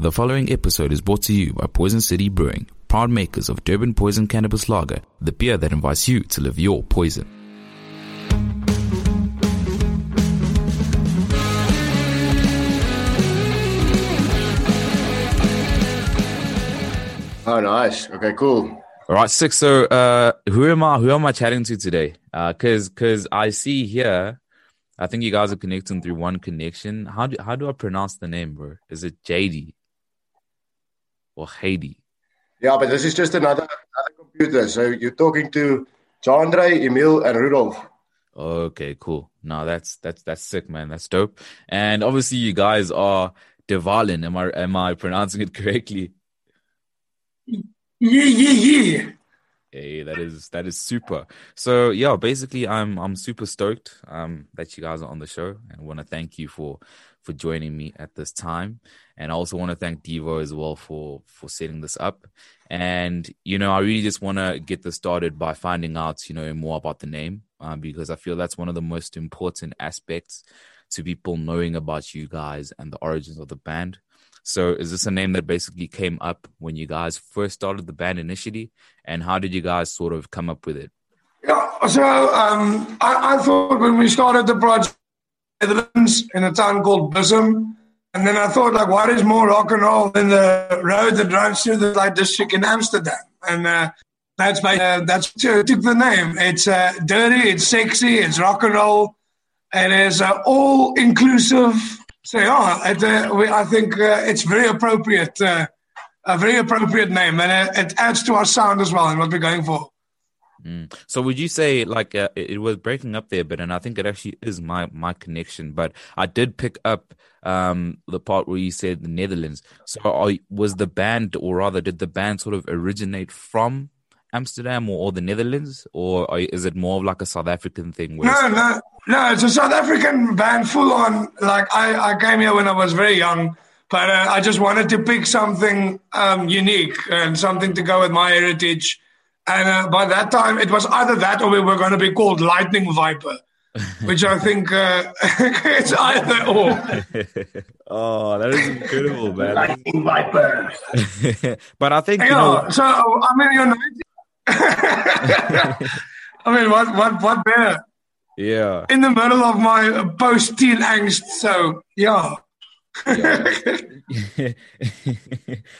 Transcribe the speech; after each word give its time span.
The 0.00 0.10
following 0.10 0.50
episode 0.50 0.94
is 0.94 1.02
brought 1.02 1.20
to 1.24 1.34
you 1.34 1.52
by 1.52 1.66
Poison 1.66 2.00
City 2.00 2.30
Brewing, 2.30 2.70
proud 2.88 3.10
makers 3.10 3.50
of 3.50 3.62
Durban 3.64 3.92
Poison 3.92 4.26
Cannabis 4.26 4.66
Lager, 4.66 5.02
the 5.20 5.30
beer 5.30 5.58
that 5.58 5.72
invites 5.72 6.08
you 6.08 6.20
to 6.20 6.40
live 6.40 6.58
your 6.58 6.82
poison. 6.82 7.28
Oh, 17.46 17.60
nice. 17.60 18.08
Okay, 18.08 18.32
cool. 18.32 18.82
All 19.06 19.16
right, 19.16 19.28
six. 19.28 19.58
So, 19.58 19.84
uh, 19.84 20.32
who 20.48 20.66
am 20.70 20.82
I? 20.82 20.96
Who 20.96 21.10
am 21.10 21.26
I 21.26 21.32
chatting 21.32 21.64
to 21.64 21.76
today? 21.76 22.14
Uh, 22.32 22.54
cause, 22.54 22.88
cause 22.88 23.28
I 23.30 23.50
see 23.50 23.86
here, 23.86 24.40
I 24.98 25.08
think 25.08 25.24
you 25.24 25.30
guys 25.30 25.52
are 25.52 25.56
connecting 25.56 26.00
through 26.00 26.14
one 26.14 26.38
connection. 26.38 27.04
How 27.04 27.26
do 27.26 27.36
how 27.38 27.54
do 27.54 27.68
I 27.68 27.72
pronounce 27.72 28.16
the 28.16 28.28
name, 28.28 28.54
bro? 28.54 28.76
Is 28.88 29.04
it 29.04 29.22
JD 29.24 29.74
or 31.40 31.48
Haiti? 31.48 31.96
Yeah, 32.60 32.76
but 32.78 32.90
this 32.90 33.04
is 33.04 33.14
just 33.14 33.34
another 33.34 33.66
another 33.66 34.14
computer. 34.18 34.68
So 34.68 34.82
you're 34.82 35.12
talking 35.12 35.50
to 35.52 35.86
Jandre, 36.24 36.82
Emil, 36.84 37.24
and 37.24 37.38
Rudolf. 37.38 37.86
Okay, 38.36 38.96
cool. 39.00 39.30
No, 39.42 39.64
that's 39.64 39.96
that's 39.96 40.22
that's 40.22 40.42
sick, 40.42 40.68
man. 40.68 40.90
That's 40.90 41.08
dope. 41.08 41.40
And 41.68 42.04
obviously, 42.04 42.38
you 42.38 42.52
guys 42.52 42.90
are 42.90 43.32
De 43.66 43.80
Wallen. 43.80 44.24
Am 44.24 44.36
I 44.36 44.50
am 44.50 44.76
I 44.76 44.94
pronouncing 44.94 45.40
it 45.40 45.54
correctly? 45.60 46.12
Yeah, 47.46 47.60
yeah, 47.98 48.50
yeah. 48.50 49.10
Hey, 49.72 50.02
that 50.02 50.18
is 50.18 50.48
that 50.50 50.66
is 50.66 50.78
super. 50.78 51.26
So 51.54 51.90
yeah, 51.90 52.16
basically, 52.16 52.68
I'm 52.68 52.98
I'm 52.98 53.16
super 53.16 53.46
stoked 53.46 54.00
um 54.06 54.48
that 54.54 54.76
you 54.76 54.82
guys 54.82 55.00
are 55.00 55.08
on 55.08 55.18
the 55.18 55.26
show, 55.26 55.56
and 55.70 55.80
want 55.80 55.98
to 56.00 56.04
thank 56.04 56.38
you 56.38 56.48
for 56.48 56.78
for 57.22 57.32
joining 57.32 57.76
me 57.76 57.92
at 57.96 58.14
this 58.14 58.32
time, 58.32 58.80
and 59.16 59.30
I 59.30 59.34
also 59.34 59.56
want 59.56 59.70
to 59.70 59.76
thank 59.76 60.02
Devo 60.02 60.42
as 60.42 60.52
well 60.52 60.76
for 60.76 61.22
for 61.26 61.48
setting 61.48 61.80
this 61.80 61.96
up. 61.98 62.26
And 62.68 63.28
you 63.44 63.58
know, 63.58 63.72
I 63.72 63.80
really 63.80 64.02
just 64.02 64.22
want 64.22 64.38
to 64.38 64.60
get 64.60 64.82
this 64.82 64.96
started 64.96 65.38
by 65.38 65.54
finding 65.54 65.96
out 65.96 66.28
you 66.28 66.34
know 66.34 66.52
more 66.54 66.76
about 66.76 67.00
the 67.00 67.06
name, 67.06 67.42
um, 67.60 67.80
because 67.80 68.10
I 68.10 68.16
feel 68.16 68.36
that's 68.36 68.58
one 68.58 68.68
of 68.68 68.74
the 68.74 68.82
most 68.82 69.16
important 69.16 69.74
aspects 69.78 70.44
to 70.90 71.04
people 71.04 71.36
knowing 71.36 71.76
about 71.76 72.14
you 72.14 72.28
guys 72.28 72.72
and 72.78 72.92
the 72.92 72.98
origins 72.98 73.38
of 73.38 73.48
the 73.48 73.56
band. 73.56 73.98
So 74.42 74.72
is 74.72 74.90
this 74.90 75.06
a 75.06 75.10
name 75.10 75.32
that 75.34 75.46
basically 75.46 75.86
came 75.86 76.18
up 76.20 76.48
when 76.58 76.76
you 76.76 76.86
guys 76.86 77.18
first 77.18 77.54
started 77.54 77.86
the 77.86 77.92
band 77.92 78.18
initially? 78.18 78.70
And 79.04 79.22
how 79.22 79.38
did 79.38 79.54
you 79.54 79.60
guys 79.60 79.92
sort 79.92 80.12
of 80.12 80.30
come 80.30 80.50
up 80.50 80.66
with 80.66 80.76
it? 80.76 80.90
Yeah, 81.44 81.86
so 81.86 82.02
um, 82.02 82.98
I, 83.00 83.34
I 83.34 83.42
thought 83.42 83.78
when 83.78 83.98
we 83.98 84.08
started 84.08 84.46
the 84.46 84.56
project 84.56 84.96
Netherlands 85.60 86.28
in 86.34 86.44
a 86.44 86.52
town 86.52 86.82
called 86.82 87.14
Bussum, 87.14 87.74
and 88.14 88.26
then 88.26 88.36
I 88.36 88.48
thought 88.48 88.74
like, 88.74 88.88
what 88.88 89.08
is 89.10 89.22
more 89.22 89.48
rock 89.48 89.70
and 89.70 89.82
roll 89.82 90.10
than 90.10 90.28
the 90.28 90.80
road 90.82 91.14
that 91.16 91.32
runs 91.32 91.62
through 91.62 91.76
the 91.76 91.92
like 91.92 92.14
district 92.14 92.52
in 92.52 92.64
Amsterdam? 92.64 93.18
And 93.48 93.66
uh, 93.66 93.90
that's 94.36 94.62
my 94.62 94.76
uh, 94.76 95.04
that's 95.04 95.32
took 95.32 95.66
the 95.66 95.94
name. 95.94 96.38
It's 96.38 96.66
uh, 96.66 96.92
dirty, 97.04 97.50
it's 97.50 97.66
sexy, 97.66 98.18
it's 98.18 98.38
rock 98.40 98.62
and 98.62 98.74
roll, 98.74 99.16
and 99.72 99.92
it's 99.92 100.20
uh, 100.20 100.42
all 100.46 100.94
inclusive. 100.94 101.74
So 102.24 102.38
yeah, 102.38 102.90
it, 102.90 103.02
uh, 103.04 103.34
we, 103.34 103.48
I 103.48 103.64
think 103.64 103.98
uh, 103.98 104.22
it's 104.24 104.42
very 104.42 104.66
appropriate, 104.66 105.40
a 105.40 105.68
very 106.38 106.56
appropriate 106.56 107.10
name, 107.10 107.40
and 107.40 107.76
it 107.76 107.94
adds 107.98 108.22
to 108.24 108.34
our 108.34 108.44
sound 108.44 108.80
as 108.80 108.92
well 108.92 109.08
and 109.08 109.18
what 109.18 109.30
we're 109.30 109.38
going 109.38 109.62
for. 109.62 109.89
Mm. 110.64 110.94
So 111.06 111.22
would 111.22 111.38
you 111.38 111.48
say 111.48 111.84
like 111.84 112.14
uh, 112.14 112.28
it, 112.36 112.50
it 112.50 112.58
was 112.58 112.76
breaking 112.76 113.14
up 113.14 113.28
there, 113.28 113.44
but 113.44 113.60
and 113.60 113.72
I 113.72 113.78
think 113.78 113.98
it 113.98 114.06
actually 114.06 114.38
is 114.42 114.60
my 114.60 114.88
my 114.92 115.12
connection. 115.12 115.72
But 115.72 115.92
I 116.16 116.26
did 116.26 116.56
pick 116.56 116.78
up 116.84 117.14
um 117.42 117.98
the 118.06 118.20
part 118.20 118.46
where 118.46 118.58
you 118.58 118.70
said 118.70 119.02
the 119.02 119.08
Netherlands. 119.08 119.62
So 119.86 120.00
are, 120.02 120.32
was 120.48 120.76
the 120.76 120.86
band, 120.86 121.36
or 121.36 121.56
rather, 121.56 121.80
did 121.80 121.98
the 121.98 122.06
band 122.06 122.40
sort 122.40 122.54
of 122.54 122.64
originate 122.68 123.32
from 123.32 123.90
Amsterdam 124.32 124.88
or, 124.88 125.06
or 125.06 125.12
the 125.12 125.20
Netherlands, 125.20 125.86
or 125.92 126.30
are, 126.30 126.38
is 126.38 126.64
it 126.64 126.76
more 126.76 126.98
of 126.98 127.04
like 127.04 127.22
a 127.22 127.26
South 127.26 127.48
African 127.48 127.92
thing? 127.92 128.16
No, 128.16 128.48
no, 128.48 128.80
no. 129.08 129.32
It's 129.32 129.42
a 129.42 129.48
South 129.48 129.72
African 129.72 130.36
band, 130.36 130.68
full 130.68 130.92
on. 130.92 131.28
Like 131.40 131.66
I, 131.74 132.12
I 132.12 132.20
came 132.20 132.40
here 132.40 132.54
when 132.54 132.68
I 132.68 132.72
was 132.72 132.92
very 132.92 133.14
young, 133.14 133.56
but 133.88 134.08
uh, 134.08 134.26
I 134.30 134.40
just 134.40 134.60
wanted 134.60 134.88
to 134.90 134.98
pick 135.00 135.26
something 135.26 135.98
um, 136.12 136.48
unique 136.48 136.96
and 137.10 137.38
something 137.38 137.74
to 137.74 137.82
go 137.82 138.00
with 138.00 138.12
my 138.12 138.30
heritage. 138.30 139.00
And 139.52 139.68
uh, 139.68 139.88
by 139.90 140.04
that 140.06 140.30
time, 140.30 140.58
it 140.58 140.70
was 140.70 140.86
either 140.86 141.16
that 141.16 141.42
or 141.42 141.50
we 141.50 141.60
were 141.60 141.76
going 141.76 141.90
to 141.92 141.98
be 141.98 142.12
called 142.12 142.40
Lightning 142.40 142.92
Viper, 142.92 143.36
which 144.04 144.22
I 144.24 144.38
think 144.38 144.70
uh, 144.72 145.12
it's 145.78 145.92
either 145.92 146.38
or. 146.46 146.70
oh, 147.88 148.38
that 148.38 148.50
is 148.50 148.68
incredible, 148.68 149.32
man. 149.34 149.54
Lightning 149.54 150.04
Viper. 150.04 150.72
but 151.78 151.92
I 151.92 152.00
think 152.00 152.22
you 152.22 152.28
Yeah, 152.30 152.34
know, 152.62 152.68
so 152.70 152.84
I 152.84 153.30
mean, 153.36 153.52
you're 153.52 153.66
90. 153.66 153.76
I 156.46 156.56
mean, 156.56 156.70
what, 156.70 156.94
what, 156.96 157.22
what 157.22 157.44
better? 157.44 157.78
yeah. 158.36 158.86
In 158.88 159.00
the 159.02 159.10
middle 159.10 159.44
of 159.44 159.58
my 159.58 160.08
post-teen 160.18 160.78
angst, 160.78 161.22
so 161.40 161.82
yeah. 161.96 162.34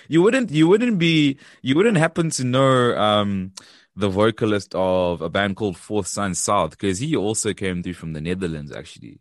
you 0.09 0.23
wouldn't 0.23 0.51
you 0.51 0.69
wouldn't 0.69 0.99
be 0.99 1.39
you 1.63 1.75
wouldn't 1.75 1.97
happen 1.97 2.31
to 2.31 2.45
know 2.45 2.97
um 2.97 3.53
the 3.97 4.09
vocalist 4.09 4.75
of 4.75 5.21
a 5.21 5.29
band 5.29 5.57
called 5.57 5.77
Fourth 5.77 6.07
Sun 6.07 6.35
South 6.35 6.71
because 6.71 7.01
he 7.01 7.17
also 7.17 7.53
came 7.53 7.83
through 7.83 7.95
from 7.95 8.13
the 8.13 8.21
Netherlands 8.21 8.73
actually. 8.73 9.21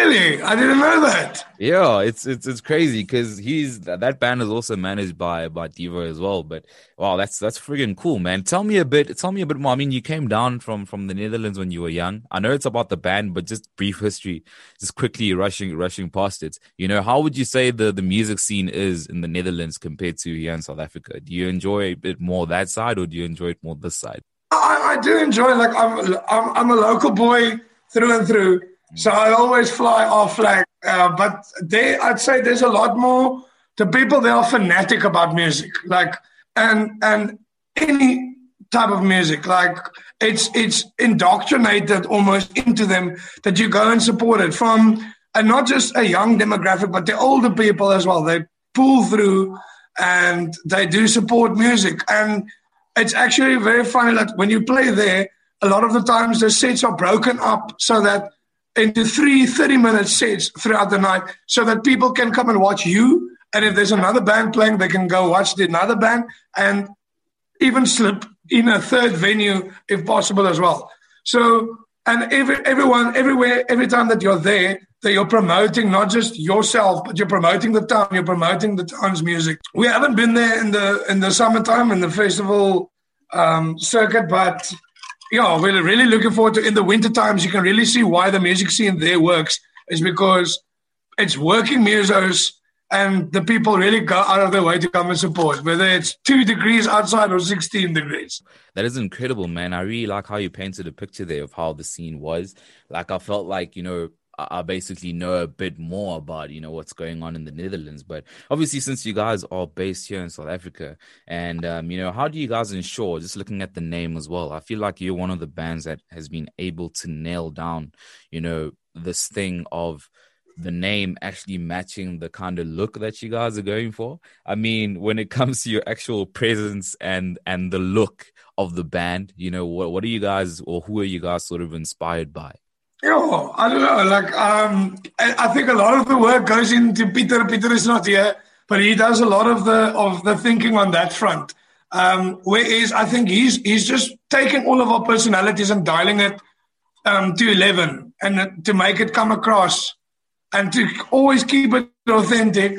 Really? 0.00 0.40
I 0.42 0.56
didn't 0.56 0.78
know 0.78 1.00
that. 1.02 1.44
Yeah, 1.58 2.00
it's 2.00 2.26
it's 2.26 2.46
it's 2.46 2.62
crazy 2.62 3.02
because 3.02 3.36
he's 3.36 3.80
that 3.80 4.18
band 4.18 4.40
is 4.40 4.48
also 4.48 4.74
managed 4.74 5.18
by 5.18 5.48
by 5.48 5.68
Devo 5.68 6.08
as 6.08 6.18
well. 6.18 6.42
But 6.42 6.64
wow, 6.96 7.18
that's 7.18 7.38
that's 7.38 7.60
friggin' 7.60 7.98
cool, 7.98 8.18
man. 8.18 8.42
Tell 8.42 8.64
me 8.64 8.78
a 8.78 8.86
bit. 8.86 9.16
Tell 9.18 9.30
me 9.30 9.42
a 9.42 9.46
bit 9.46 9.58
more. 9.58 9.72
I 9.72 9.74
mean, 9.74 9.92
you 9.92 10.00
came 10.00 10.26
down 10.26 10.60
from 10.60 10.86
from 10.86 11.06
the 11.06 11.12
Netherlands 11.12 11.58
when 11.58 11.70
you 11.70 11.82
were 11.82 11.90
young. 11.90 12.22
I 12.30 12.40
know 12.40 12.52
it's 12.52 12.64
about 12.64 12.88
the 12.88 12.96
band, 12.96 13.34
but 13.34 13.44
just 13.44 13.68
brief 13.76 14.00
history, 14.00 14.42
just 14.78 14.94
quickly 14.94 15.34
rushing 15.34 15.76
rushing 15.76 16.08
past 16.08 16.42
it. 16.42 16.58
You 16.78 16.88
know, 16.88 17.02
how 17.02 17.20
would 17.20 17.36
you 17.36 17.44
say 17.44 17.70
the 17.70 17.92
the 17.92 18.02
music 18.02 18.38
scene 18.38 18.70
is 18.70 19.06
in 19.06 19.20
the 19.20 19.28
Netherlands 19.28 19.76
compared 19.76 20.16
to 20.18 20.34
here 20.34 20.54
in 20.54 20.62
South 20.62 20.80
Africa? 20.80 21.20
Do 21.20 21.34
you 21.34 21.46
enjoy 21.48 21.96
it 22.02 22.20
more 22.20 22.46
that 22.46 22.70
side, 22.70 22.98
or 22.98 23.06
do 23.06 23.18
you 23.18 23.26
enjoy 23.26 23.48
it 23.48 23.58
more 23.62 23.74
this 23.74 23.96
side? 23.96 24.22
I, 24.50 24.96
I 24.96 25.00
do 25.02 25.18
enjoy. 25.18 25.54
Like 25.56 25.76
I'm, 25.76 26.16
I'm, 26.30 26.56
I'm 26.56 26.70
a 26.70 26.76
local 26.76 27.10
boy 27.10 27.60
through 27.92 28.18
and 28.18 28.26
through. 28.26 28.62
So 28.94 29.10
I 29.10 29.30
always 29.32 29.70
fly 29.70 30.04
off 30.06 30.36
flag. 30.36 30.64
Uh, 30.84 31.14
but 31.16 31.44
they, 31.62 31.96
I'd 31.96 32.20
say 32.20 32.40
there's 32.40 32.62
a 32.62 32.68
lot 32.68 32.96
more. 32.96 33.44
The 33.76 33.86
people 33.86 34.20
they 34.20 34.30
are 34.30 34.44
fanatic 34.44 35.04
about 35.04 35.34
music, 35.34 35.70
like 35.86 36.14
and 36.56 36.90
and 37.02 37.38
any 37.76 38.36
type 38.70 38.90
of 38.90 39.02
music. 39.02 39.46
Like 39.46 39.76
it's 40.20 40.50
it's 40.54 40.84
indoctrinated 40.98 42.06
almost 42.06 42.56
into 42.58 42.84
them 42.86 43.16
that 43.44 43.58
you 43.58 43.68
go 43.68 43.90
and 43.90 44.02
support 44.02 44.40
it 44.40 44.52
from, 44.52 45.14
and 45.34 45.48
not 45.48 45.66
just 45.66 45.96
a 45.96 46.04
young 46.04 46.38
demographic, 46.38 46.92
but 46.92 47.06
the 47.06 47.18
older 47.18 47.50
people 47.50 47.90
as 47.90 48.06
well. 48.06 48.22
They 48.22 48.44
pull 48.74 49.04
through 49.04 49.56
and 49.98 50.54
they 50.64 50.86
do 50.86 51.08
support 51.08 51.56
music 51.56 52.00
and 52.08 52.48
it's 52.96 53.14
actually 53.14 53.56
very 53.56 53.84
funny 53.84 54.14
that 54.16 54.32
when 54.36 54.50
you 54.50 54.62
play 54.62 54.90
there, 54.90 55.28
a 55.62 55.68
lot 55.68 55.84
of 55.84 55.92
the 55.92 56.02
times 56.02 56.40
the 56.40 56.50
sets 56.50 56.84
are 56.84 56.94
broken 56.94 57.38
up 57.40 57.74
so 57.78 58.00
that 58.02 58.30
into 58.76 59.04
three 59.04 59.46
30 59.46 59.76
minute 59.76 60.08
sets 60.08 60.50
throughout 60.58 60.90
the 60.90 60.98
night 60.98 61.22
so 61.46 61.64
that 61.64 61.84
people 61.84 62.12
can 62.12 62.32
come 62.32 62.48
and 62.48 62.60
watch 62.60 62.86
you. 62.86 63.36
And 63.52 63.64
if 63.64 63.74
there's 63.74 63.92
another 63.92 64.20
band 64.20 64.52
playing, 64.52 64.78
they 64.78 64.88
can 64.88 65.08
go 65.08 65.28
watch 65.28 65.56
the 65.56 65.64
another 65.64 65.96
band 65.96 66.24
and 66.56 66.88
even 67.60 67.84
slip 67.84 68.24
in 68.48 68.68
a 68.68 68.80
third 68.80 69.12
venue 69.12 69.72
if 69.88 70.06
possible 70.06 70.46
as 70.46 70.60
well. 70.60 70.90
So, 71.24 71.78
and 72.06 72.32
every, 72.32 72.56
everyone, 72.64 73.16
everywhere, 73.16 73.64
every 73.68 73.86
time 73.86 74.08
that 74.08 74.22
you're 74.22 74.38
there, 74.38 74.80
that 75.02 75.12
you're 75.12 75.26
promoting 75.26 75.90
not 75.90 76.10
just 76.10 76.38
yourself, 76.38 77.04
but 77.04 77.18
you're 77.18 77.28
promoting 77.28 77.72
the 77.72 77.86
town, 77.86 78.08
you're 78.12 78.24
promoting 78.24 78.76
the 78.76 78.84
town's 78.84 79.22
music. 79.22 79.58
We 79.74 79.86
haven't 79.86 80.14
been 80.14 80.34
there 80.34 80.60
in 80.60 80.72
the 80.72 81.04
in 81.08 81.20
the 81.20 81.30
summertime 81.30 81.90
in 81.90 82.00
the 82.00 82.10
festival 82.10 82.92
um, 83.32 83.78
circuit, 83.78 84.28
but 84.28 84.72
yeah, 85.30 85.60
we're 85.60 85.82
really 85.82 86.06
looking 86.06 86.32
forward 86.32 86.54
to 86.54 86.66
in 86.66 86.74
the 86.74 86.82
winter 86.82 87.08
times. 87.08 87.44
You 87.44 87.50
can 87.50 87.62
really 87.62 87.84
see 87.84 88.02
why 88.02 88.30
the 88.30 88.40
music 88.40 88.70
scene 88.70 88.98
there 88.98 89.20
works 89.20 89.60
is 89.88 90.00
because 90.00 90.60
it's 91.18 91.38
working 91.38 91.80
musos 91.80 92.52
and 92.90 93.32
the 93.32 93.42
people 93.42 93.76
really 93.76 94.00
go 94.00 94.16
out 94.16 94.40
of 94.40 94.50
their 94.50 94.62
way 94.62 94.78
to 94.78 94.88
come 94.88 95.10
and 95.10 95.18
support, 95.18 95.62
whether 95.62 95.86
it's 95.86 96.16
two 96.24 96.44
degrees 96.44 96.88
outside 96.88 97.30
or 97.30 97.38
16 97.38 97.92
degrees. 97.92 98.42
That 98.74 98.84
is 98.84 98.96
incredible, 98.96 99.46
man. 99.46 99.72
I 99.72 99.82
really 99.82 100.06
like 100.06 100.26
how 100.26 100.36
you 100.38 100.50
painted 100.50 100.88
a 100.88 100.92
picture 100.92 101.24
there 101.24 101.44
of 101.44 101.52
how 101.52 101.72
the 101.72 101.84
scene 101.84 102.18
was. 102.18 102.56
Like 102.88 103.12
I 103.12 103.18
felt 103.18 103.46
like, 103.46 103.76
you 103.76 103.84
know, 103.84 104.08
I 104.50 104.62
basically 104.62 105.12
know 105.12 105.34
a 105.34 105.46
bit 105.46 105.78
more 105.78 106.18
about, 106.18 106.50
you 106.50 106.60
know, 106.60 106.70
what's 106.70 106.92
going 106.92 107.22
on 107.22 107.36
in 107.36 107.44
the 107.44 107.52
Netherlands. 107.52 108.02
But 108.02 108.24
obviously 108.50 108.80
since 108.80 109.04
you 109.04 109.12
guys 109.12 109.44
are 109.50 109.66
based 109.66 110.08
here 110.08 110.22
in 110.22 110.30
South 110.30 110.48
Africa 110.48 110.96
and 111.26 111.64
um, 111.64 111.90
you 111.90 111.98
know, 111.98 112.12
how 112.12 112.28
do 112.28 112.38
you 112.38 112.48
guys 112.48 112.72
ensure, 112.72 113.20
just 113.20 113.36
looking 113.36 113.62
at 113.62 113.74
the 113.74 113.80
name 113.80 114.16
as 114.16 114.28
well, 114.28 114.52
I 114.52 114.60
feel 114.60 114.78
like 114.78 115.00
you're 115.00 115.14
one 115.14 115.30
of 115.30 115.40
the 115.40 115.46
bands 115.46 115.84
that 115.84 116.00
has 116.10 116.28
been 116.28 116.48
able 116.58 116.90
to 116.90 117.10
nail 117.10 117.50
down, 117.50 117.92
you 118.30 118.40
know, 118.40 118.72
this 118.94 119.28
thing 119.28 119.64
of 119.70 120.08
the 120.56 120.70
name 120.70 121.16
actually 121.22 121.58
matching 121.58 122.18
the 122.18 122.28
kind 122.28 122.58
of 122.58 122.66
look 122.66 122.98
that 123.00 123.22
you 123.22 123.28
guys 123.28 123.56
are 123.56 123.62
going 123.62 123.92
for. 123.92 124.20
I 124.44 124.54
mean, 124.54 125.00
when 125.00 125.18
it 125.18 125.30
comes 125.30 125.62
to 125.62 125.70
your 125.70 125.82
actual 125.86 126.26
presence 126.26 126.96
and 127.00 127.38
and 127.46 127.72
the 127.72 127.78
look 127.78 128.26
of 128.58 128.74
the 128.74 128.84
band, 128.84 129.32
you 129.36 129.50
know, 129.50 129.66
what 129.66 129.92
what 129.92 130.04
are 130.04 130.08
you 130.08 130.20
guys 130.20 130.60
or 130.60 130.80
who 130.82 131.00
are 131.00 131.04
you 131.04 131.20
guys 131.20 131.46
sort 131.46 131.62
of 131.62 131.74
inspired 131.74 132.32
by? 132.32 132.54
Yeah, 133.02 133.48
I 133.56 133.68
don't 133.70 133.80
know. 133.80 134.04
Like, 134.04 134.30
um, 134.34 134.98
I, 135.18 135.34
I 135.38 135.48
think 135.54 135.68
a 135.68 135.72
lot 135.72 135.98
of 135.98 136.06
the 136.06 136.18
work 136.18 136.46
goes 136.46 136.70
into 136.70 137.06
Peter. 137.08 137.44
Peter 137.46 137.72
is 137.72 137.86
not 137.86 138.06
here, 138.06 138.36
but 138.68 138.80
he 138.80 138.94
does 138.94 139.20
a 139.20 139.26
lot 139.26 139.46
of 139.46 139.64
the 139.64 139.92
of 139.96 140.22
the 140.22 140.36
thinking 140.36 140.76
on 140.76 140.90
that 140.90 141.12
front. 141.12 141.54
Um, 141.92 142.40
whereas 142.44 142.92
I 142.92 143.06
think 143.06 143.28
he's 143.28 143.56
he's 143.56 143.88
just 143.88 144.12
taking 144.28 144.66
all 144.66 144.82
of 144.82 144.88
our 144.88 145.02
personalities 145.02 145.70
and 145.70 145.84
dialing 145.84 146.20
it 146.20 146.40
um, 147.06 147.34
to 147.36 147.50
eleven, 147.50 148.12
and 148.20 148.64
to 148.66 148.74
make 148.74 149.00
it 149.00 149.14
come 149.14 149.32
across, 149.32 149.94
and 150.52 150.70
to 150.72 150.86
always 151.10 151.42
keep 151.42 151.72
it 151.72 151.88
authentic, 152.08 152.78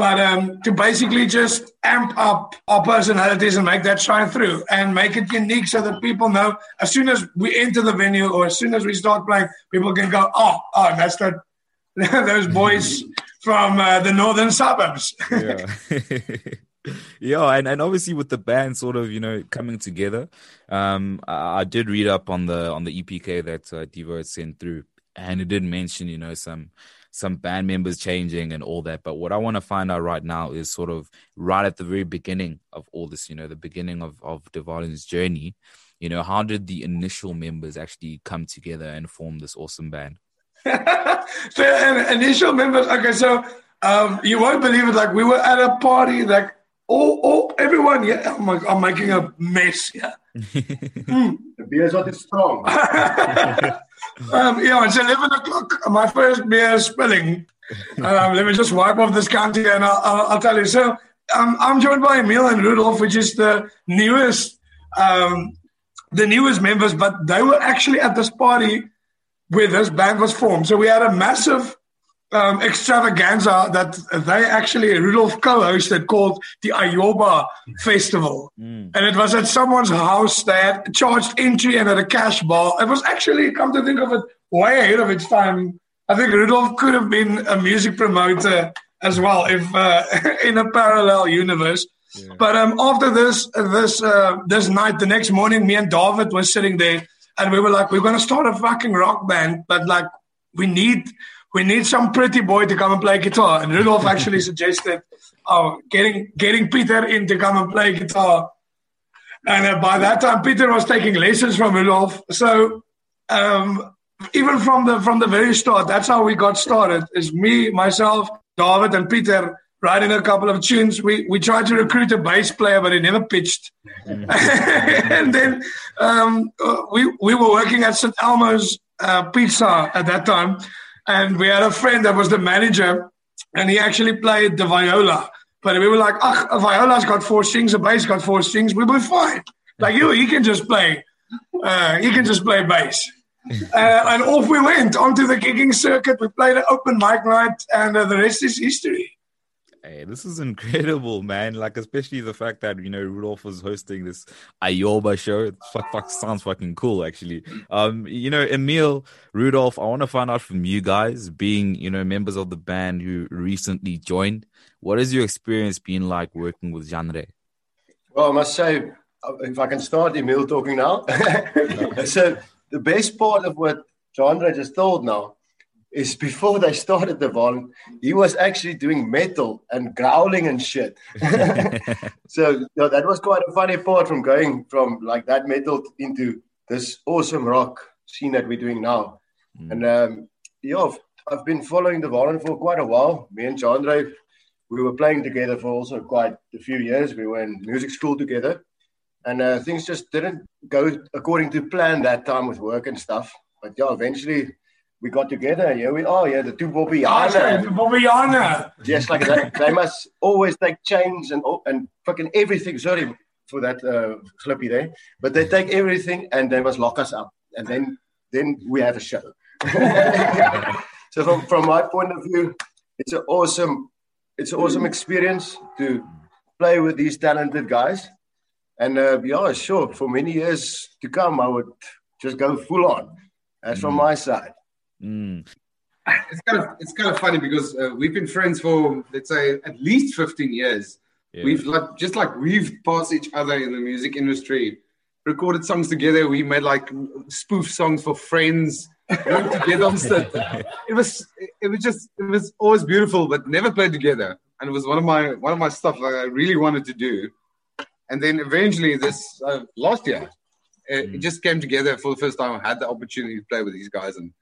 but 0.00 0.18
um, 0.18 0.62
to 0.62 0.72
basically 0.72 1.26
just 1.26 1.72
amp 1.82 2.16
up 2.16 2.54
our 2.68 2.82
personalities 2.82 3.56
and 3.56 3.66
make 3.66 3.82
that 3.82 4.00
shine 4.00 4.30
through, 4.30 4.64
and 4.70 4.94
make 4.94 5.14
it 5.14 5.30
unique 5.30 5.68
so 5.68 5.82
that 5.82 6.00
people 6.00 6.30
know 6.30 6.56
as 6.80 6.90
soon 6.90 7.10
as 7.10 7.26
we 7.36 7.54
enter 7.60 7.82
the 7.82 7.92
venue 7.92 8.26
or 8.32 8.46
as 8.46 8.56
soon 8.58 8.72
as 8.72 8.86
we 8.86 8.94
start 8.94 9.26
playing, 9.26 9.46
people 9.70 9.92
can 9.92 10.08
go, 10.08 10.30
oh, 10.34 10.58
oh, 10.74 10.94
that's 10.96 11.16
that 11.16 11.34
those 11.96 12.48
boys 12.48 13.04
from 13.42 13.78
uh, 13.78 14.00
the 14.00 14.10
northern 14.10 14.50
suburbs. 14.50 15.14
yeah. 15.30 15.66
yeah, 17.20 17.46
and, 17.50 17.68
and 17.68 17.82
obviously 17.82 18.14
with 18.14 18.30
the 18.30 18.38
band 18.38 18.78
sort 18.78 18.96
of 18.96 19.12
you 19.12 19.20
know 19.20 19.44
coming 19.50 19.78
together, 19.78 20.30
um, 20.70 21.20
I, 21.28 21.60
I 21.60 21.64
did 21.64 21.90
read 21.90 22.06
up 22.06 22.30
on 22.30 22.46
the 22.46 22.72
on 22.72 22.84
the 22.84 23.02
EPK 23.02 23.44
that 23.44 23.70
uh, 23.74 23.84
Devo 23.84 24.16
had 24.16 24.26
sent 24.26 24.60
through, 24.60 24.84
and 25.14 25.42
it 25.42 25.48
did 25.48 25.62
mention 25.62 26.08
you 26.08 26.16
know 26.16 26.32
some 26.32 26.70
some 27.10 27.36
band 27.36 27.66
members 27.66 27.98
changing 27.98 28.52
and 28.52 28.62
all 28.62 28.82
that. 28.82 29.02
But 29.02 29.14
what 29.14 29.32
I 29.32 29.36
want 29.36 29.56
to 29.56 29.60
find 29.60 29.90
out 29.90 30.02
right 30.02 30.22
now 30.22 30.52
is 30.52 30.70
sort 30.70 30.90
of 30.90 31.10
right 31.36 31.64
at 31.64 31.76
the 31.76 31.84
very 31.84 32.04
beginning 32.04 32.60
of 32.72 32.88
all 32.92 33.08
this, 33.08 33.28
you 33.28 33.34
know, 33.34 33.48
the 33.48 33.56
beginning 33.56 34.02
of 34.02 34.16
of 34.22 34.50
De 34.52 34.62
Wallen's 34.62 35.04
journey. 35.04 35.56
You 35.98 36.08
know, 36.08 36.22
how 36.22 36.42
did 36.42 36.66
the 36.66 36.82
initial 36.82 37.34
members 37.34 37.76
actually 37.76 38.20
come 38.24 38.46
together 38.46 38.86
and 38.86 39.10
form 39.10 39.38
this 39.38 39.56
awesome 39.56 39.90
band? 39.90 40.16
so 41.50 42.06
initial 42.10 42.52
members. 42.52 42.86
Okay, 42.86 43.12
so 43.12 43.44
um, 43.82 44.20
you 44.22 44.40
won't 44.40 44.62
believe 44.62 44.88
it. 44.88 44.94
Like 44.94 45.12
we 45.12 45.24
were 45.24 45.38
at 45.38 45.58
a 45.58 45.76
party, 45.76 46.24
like 46.24 46.54
all, 46.90 47.20
all 47.22 47.54
everyone. 47.56 48.04
Yeah, 48.04 48.34
I'm, 48.36 48.46
like, 48.46 48.68
I'm 48.68 48.80
making 48.80 49.12
a 49.12 49.32
mess. 49.38 49.92
Yeah. 49.94 50.12
mm. 50.36 51.38
The 51.56 51.64
beer's 51.68 51.92
not 51.92 52.12
strong. 52.14 52.58
um, 54.32 54.64
yeah, 54.64 54.84
it's 54.84 54.96
eleven 54.98 55.32
o'clock. 55.32 55.78
My 55.86 56.08
first 56.08 56.48
beer 56.48 56.72
is 56.72 56.86
spilling. 56.86 57.46
Um, 57.98 58.34
let 58.34 58.44
me 58.44 58.52
just 58.52 58.72
wipe 58.72 58.98
off 58.98 59.14
this 59.14 59.28
county, 59.28 59.66
and 59.68 59.84
I'll, 59.84 60.00
I'll, 60.04 60.26
I'll 60.26 60.40
tell 60.40 60.56
you. 60.58 60.64
So 60.64 60.96
um, 61.36 61.56
I'm 61.60 61.80
joined 61.80 62.02
by 62.02 62.18
Emil 62.18 62.48
and 62.48 62.62
Rudolf, 62.62 63.00
which 63.00 63.14
is 63.14 63.34
the 63.34 63.70
newest, 63.86 64.58
um, 64.98 65.52
the 66.10 66.26
newest 66.26 66.60
members, 66.60 66.92
but 66.92 67.14
they 67.26 67.42
were 67.42 67.60
actually 67.62 68.00
at 68.00 68.16
this 68.16 68.30
party 68.30 68.82
where 69.48 69.68
this 69.68 69.90
band 69.90 70.20
was 70.20 70.32
formed. 70.32 70.66
So 70.66 70.76
we 70.76 70.88
had 70.88 71.02
a 71.02 71.12
massive 71.12 71.76
um, 72.32 72.62
extravaganza 72.62 73.70
that 73.72 73.98
they 74.24 74.44
actually 74.44 74.98
Rudolf 74.98 75.40
co-hosted 75.40 76.06
called 76.06 76.42
the 76.62 76.70
Ayoba 76.70 77.46
Festival, 77.80 78.52
mm. 78.58 78.90
and 78.94 79.04
it 79.06 79.16
was 79.16 79.34
at 79.34 79.46
someone's 79.46 79.90
house. 79.90 80.42
They 80.44 80.52
had 80.52 80.94
charged 80.94 81.38
entry 81.38 81.78
and 81.78 81.88
at 81.88 81.98
a 81.98 82.04
cash 82.04 82.42
bar. 82.42 82.74
It 82.80 82.88
was 82.88 83.02
actually, 83.04 83.50
come 83.52 83.72
to 83.72 83.84
think 83.84 84.00
of 84.00 84.12
it, 84.12 84.22
way 84.50 84.78
ahead 84.78 85.00
of 85.00 85.10
its 85.10 85.28
time. 85.28 85.80
I 86.08 86.14
think 86.14 86.32
Rudolf 86.32 86.76
could 86.76 86.94
have 86.94 87.10
been 87.10 87.46
a 87.46 87.60
music 87.60 87.96
promoter 87.96 88.72
as 89.02 89.18
well, 89.18 89.46
if 89.46 89.74
uh, 89.74 90.04
in 90.44 90.58
a 90.58 90.70
parallel 90.70 91.28
universe. 91.28 91.86
Yeah. 92.14 92.34
But 92.38 92.56
um, 92.56 92.78
after 92.78 93.10
this 93.10 93.48
this 93.54 94.02
uh, 94.02 94.38
this 94.46 94.68
night, 94.68 94.98
the 94.98 95.06
next 95.06 95.30
morning, 95.30 95.66
me 95.66 95.76
and 95.76 95.90
David 95.90 96.32
were 96.32 96.42
sitting 96.42 96.76
there, 96.76 97.06
and 97.38 97.52
we 97.52 97.60
were 97.60 97.70
like, 97.70 97.90
"We're 97.90 98.00
going 98.00 98.14
to 98.14 98.20
start 98.20 98.46
a 98.46 98.54
fucking 98.54 98.92
rock 98.92 99.28
band, 99.28 99.64
but 99.68 99.86
like, 99.86 100.06
we 100.54 100.66
need." 100.66 101.08
We 101.52 101.64
need 101.64 101.86
some 101.86 102.12
pretty 102.12 102.40
boy 102.40 102.66
to 102.66 102.76
come 102.76 102.92
and 102.92 103.00
play 103.00 103.18
guitar. 103.18 103.62
And 103.62 103.72
Rudolph 103.72 104.06
actually 104.06 104.40
suggested 104.40 105.02
oh, 105.46 105.80
getting 105.90 106.32
getting 106.36 106.68
Peter 106.68 107.04
in 107.04 107.26
to 107.26 107.36
come 107.36 107.56
and 107.56 107.72
play 107.72 107.92
guitar. 107.92 108.50
And 109.46 109.66
uh, 109.66 109.80
by 109.80 109.98
that 109.98 110.20
time, 110.20 110.42
Peter 110.42 110.70
was 110.70 110.84
taking 110.84 111.14
lessons 111.14 111.56
from 111.56 111.74
Rudolph. 111.74 112.22
So 112.30 112.82
um, 113.28 113.94
even 114.32 114.58
from 114.58 114.86
the 114.86 115.00
from 115.00 115.18
the 115.18 115.26
very 115.26 115.54
start, 115.54 115.88
that's 115.88 116.08
how 116.08 116.22
we 116.22 116.34
got 116.34 116.56
started. 116.56 117.04
Is 117.14 117.32
me, 117.32 117.70
myself, 117.70 118.28
David, 118.56 118.94
and 118.94 119.08
Peter 119.08 119.58
writing 119.82 120.12
a 120.12 120.22
couple 120.22 120.50
of 120.50 120.60
tunes. 120.60 121.02
We 121.02 121.26
we 121.28 121.40
tried 121.40 121.66
to 121.66 121.74
recruit 121.74 122.12
a 122.12 122.18
bass 122.18 122.52
player, 122.52 122.80
but 122.80 122.92
he 122.92 123.00
never 123.00 123.24
pitched. 123.24 123.72
And 124.06 125.34
then 125.34 125.62
um, 125.98 126.50
uh, 126.62 126.82
we 126.92 127.06
we 127.20 127.34
were 127.34 127.50
working 127.50 127.82
at 127.82 127.96
St 127.96 128.14
Elmo's 128.22 128.78
uh, 129.00 129.24
Pizza 129.30 129.90
at 129.94 130.06
that 130.06 130.26
time 130.26 130.58
and 131.10 131.38
we 131.38 131.48
had 131.48 131.62
a 131.62 131.70
friend 131.70 132.04
that 132.04 132.14
was 132.14 132.28
the 132.28 132.38
manager, 132.38 133.10
and 133.54 133.68
he 133.68 133.78
actually 133.78 134.16
played 134.16 134.56
the 134.56 134.66
viola. 134.66 135.30
But 135.62 135.78
we 135.78 135.88
were 135.88 135.96
like, 135.96 136.14
a 136.50 136.58
viola's 136.58 137.04
got 137.04 137.22
four 137.22 137.44
strings, 137.44 137.74
a 137.74 137.78
bass 137.78 138.06
got 138.06 138.22
four 138.22 138.42
strings, 138.42 138.74
we'll 138.74 138.86
be 138.86 139.00
fine. 139.00 139.42
Like 139.78 139.94
you, 139.94 140.10
he 140.10 140.26
can 140.26 140.42
just 140.44 140.66
play, 140.66 141.04
uh, 141.62 141.98
he 141.98 142.10
can 142.10 142.24
just 142.24 142.44
play 142.44 142.64
bass. 142.64 143.10
Uh, 143.50 144.04
and 144.12 144.22
off 144.22 144.48
we 144.48 144.60
went 144.60 144.96
onto 144.96 145.26
the 145.26 145.36
gigging 145.36 145.74
circuit. 145.74 146.18
We 146.20 146.28
played 146.28 146.56
an 146.56 146.64
open 146.68 146.98
mic 146.98 147.24
night, 147.24 147.64
and 147.74 147.96
uh, 147.96 148.04
the 148.04 148.16
rest 148.18 148.42
is 148.42 148.58
history. 148.58 149.18
Hey, 149.82 150.04
this 150.04 150.26
is 150.26 150.40
incredible, 150.40 151.22
man. 151.22 151.54
Like, 151.54 151.78
especially 151.78 152.20
the 152.20 152.34
fact 152.34 152.60
that, 152.60 152.78
you 152.78 152.90
know, 152.90 153.00
Rudolph 153.00 153.44
was 153.44 153.62
hosting 153.62 154.04
this 154.04 154.26
Ayoba 154.62 155.18
show. 155.18 155.44
It 155.44 155.56
fuck, 155.72 155.90
fuck, 155.90 156.10
sounds 156.10 156.42
fucking 156.42 156.74
cool, 156.74 157.02
actually. 157.04 157.44
Um, 157.70 158.06
you 158.06 158.28
know, 158.28 158.42
Emil, 158.42 159.06
Rudolph, 159.32 159.78
I 159.78 159.84
want 159.84 160.02
to 160.02 160.06
find 160.06 160.30
out 160.30 160.42
from 160.42 160.66
you 160.66 160.82
guys, 160.82 161.30
being, 161.30 161.76
you 161.76 161.90
know, 161.90 162.04
members 162.04 162.36
of 162.36 162.50
the 162.50 162.58
band 162.58 163.00
who 163.00 163.26
recently 163.30 163.96
joined. 163.96 164.44
What 164.80 164.98
has 164.98 165.14
your 165.14 165.24
experience 165.24 165.78
been 165.78 166.08
like 166.08 166.34
working 166.34 166.72
with 166.72 166.90
Jandre? 166.90 167.28
Well, 168.12 168.30
I 168.30 168.32
must 168.32 168.54
say, 168.54 168.92
if 169.40 169.58
I 169.58 169.66
can 169.66 169.80
start 169.80 170.14
Emil 170.16 170.46
talking 170.46 170.76
now. 170.76 171.06
so, 172.04 172.36
the 172.70 172.80
best 172.80 173.18
part 173.18 173.46
of 173.46 173.56
what 173.56 173.82
Jandre 174.16 174.54
just 174.54 174.74
told 174.74 175.04
now 175.04 175.36
is 175.92 176.14
before 176.14 176.58
they 176.58 176.72
started 176.72 177.18
the 177.18 177.28
Von, 177.28 177.72
he 178.00 178.12
was 178.12 178.36
actually 178.36 178.74
doing 178.74 179.10
metal 179.10 179.64
and 179.70 179.94
growling 179.94 180.46
and 180.46 180.62
shit. 180.62 180.98
so 182.28 182.50
you 182.50 182.66
know, 182.76 182.88
that 182.88 183.06
was 183.06 183.18
quite 183.20 183.42
a 183.48 183.52
funny 183.52 183.76
part 183.76 184.06
from 184.06 184.22
going 184.22 184.64
from 184.68 185.00
like 185.02 185.26
that 185.26 185.48
metal 185.48 185.82
into 185.98 186.42
this 186.68 186.98
awesome 187.06 187.44
rock 187.44 187.80
scene 188.06 188.32
that 188.32 188.46
we're 188.46 188.58
doing 188.58 188.80
now. 188.80 189.20
Mm. 189.60 189.70
And 189.72 189.86
um, 189.86 190.28
yeah, 190.62 190.90
I've 191.30 191.44
been 191.44 191.62
following 191.62 192.00
the 192.00 192.08
Von 192.08 192.38
for 192.38 192.56
quite 192.56 192.78
a 192.78 192.84
while. 192.84 193.28
Me 193.32 193.46
and 193.46 193.58
Jandre, 193.58 194.12
we 194.70 194.82
were 194.82 194.94
playing 194.94 195.24
together 195.24 195.56
for 195.56 195.68
also 195.68 196.00
quite 196.00 196.34
a 196.54 196.58
few 196.58 196.78
years. 196.78 197.14
We 197.14 197.26
were 197.26 197.42
in 197.42 197.60
music 197.62 197.90
school 197.90 198.16
together. 198.16 198.64
And 199.26 199.42
uh, 199.42 199.58
things 199.58 199.84
just 199.84 200.10
didn't 200.12 200.46
go 200.68 200.98
according 201.12 201.50
to 201.50 201.68
plan 201.68 202.02
that 202.02 202.24
time 202.24 202.46
with 202.46 202.58
work 202.58 202.86
and 202.86 202.98
stuff. 202.98 203.34
But 203.62 203.74
yeah, 203.76 203.92
eventually 203.92 204.54
we 205.02 205.10
got 205.10 205.28
together. 205.28 205.72
Yeah, 205.72 205.90
we 205.90 206.04
are. 206.04 206.28
Yeah, 206.28 206.42
the 206.42 206.52
two 206.52 206.68
Bobby 206.68 207.02
Bobbiana. 207.02 207.62
The 207.62 207.68
Bobbiana. 207.68 208.72
Just 208.82 209.10
like 209.10 209.26
that. 209.26 209.54
they 209.58 209.70
must 209.70 210.08
always 210.20 210.56
take 210.58 210.76
chains 210.84 211.30
and 211.30 211.42
and 211.66 211.88
fucking 212.04 212.30
everything. 212.34 212.78
Sorry 212.78 213.14
for 213.48 213.60
that 213.60 213.82
uh, 213.82 214.16
flippy 214.42 214.68
there, 214.68 214.92
but 215.20 215.34
they 215.34 215.46
take 215.46 215.70
everything 215.70 216.28
and 216.32 216.50
they 216.50 216.60
must 216.60 216.78
lock 216.78 216.98
us 216.98 217.12
up, 217.12 217.30
and 217.54 217.66
then 217.66 217.98
then 218.32 218.58
we 218.68 218.80
have 218.80 218.96
a 218.96 219.00
show. 219.00 219.22
so 221.12 221.24
from 221.24 221.42
from 221.46 221.66
my 221.66 221.82
point 221.82 222.12
of 222.12 222.22
view, 222.24 222.54
it's 222.98 223.12
an 223.12 223.22
awesome 223.28 223.90
it's 224.38 224.52
an 224.52 224.60
awesome 224.60 224.86
experience 224.86 225.56
to 225.78 226.04
play 226.58 226.78
with 226.80 226.96
these 226.96 227.18
talented 227.18 227.68
guys. 227.68 228.08
And 228.78 228.98
uh, 228.98 229.20
yeah, 229.22 229.52
sure, 229.52 229.92
for 229.92 230.08
many 230.08 230.32
years 230.32 230.88
to 231.02 231.08
come, 231.08 231.40
I 231.40 231.48
would 231.48 231.66
just 232.22 232.38
go 232.38 232.56
full 232.56 232.86
on. 232.86 233.14
That's 233.62 233.80
from 233.80 233.94
mm. 233.94 233.98
my 233.98 234.14
side. 234.14 234.52
Mm. 235.02 235.46
It's 236.32 236.40
kind 236.40 236.58
of 236.58 236.66
it's 236.80 236.92
kind 236.92 237.10
of 237.10 237.20
funny 237.20 237.38
because 237.38 237.76
uh, 237.76 237.90
we've 237.96 238.14
been 238.14 238.26
friends 238.26 238.58
for 238.58 239.04
let's 239.12 239.28
say 239.28 239.60
at 239.64 239.80
least 239.80 240.16
fifteen 240.16 240.52
years. 240.52 240.98
Yeah. 241.32 241.44
We've 241.44 241.64
like 241.64 241.96
just 241.96 242.16
like 242.16 242.34
we've 242.36 242.78
passed 242.84 243.12
each 243.12 243.28
other 243.32 243.54
in 243.54 243.70
the 243.72 243.78
music 243.78 244.16
industry, 244.16 244.78
recorded 245.24 245.64
songs 245.64 245.88
together. 245.88 246.26
We 246.26 246.42
made 246.42 246.62
like 246.62 246.90
spoof 247.28 247.70
songs 247.70 248.02
for 248.02 248.14
friends. 248.14 248.88
together 249.10 249.84
on 249.86 249.96
It 250.88 250.94
was 250.94 251.26
it 251.60 251.68
was 251.68 251.80
just 251.80 252.08
it 252.18 252.22
was 252.22 252.52
always 252.58 252.84
beautiful, 252.84 253.28
but 253.28 253.46
never 253.46 253.72
played 253.72 253.92
together. 253.92 254.38
And 254.60 254.68
it 254.68 254.72
was 254.72 254.86
one 254.86 254.98
of 254.98 255.04
my 255.04 255.34
one 255.34 255.52
of 255.52 255.58
my 255.58 255.68
stuff 255.68 255.96
that 255.96 256.14
I 256.14 256.24
really 256.24 256.56
wanted 256.56 256.84
to 256.86 256.94
do. 256.94 257.30
And 258.08 258.22
then 258.22 258.40
eventually, 258.40 258.96
this 258.96 259.40
uh, 259.46 259.60
last 259.76 260.06
year, 260.06 260.30
it, 260.88 261.10
mm. 261.10 261.14
it 261.14 261.18
just 261.18 261.42
came 261.42 261.60
together 261.60 261.96
for 261.96 262.14
the 262.14 262.20
first 262.20 262.38
time. 262.38 262.60
I 262.60 262.68
had 262.68 262.80
the 262.80 262.88
opportunity 262.88 263.38
to 263.38 263.44
play 263.50 263.62
with 263.62 263.72
these 263.72 263.88
guys, 263.88 264.16
and 264.16 264.32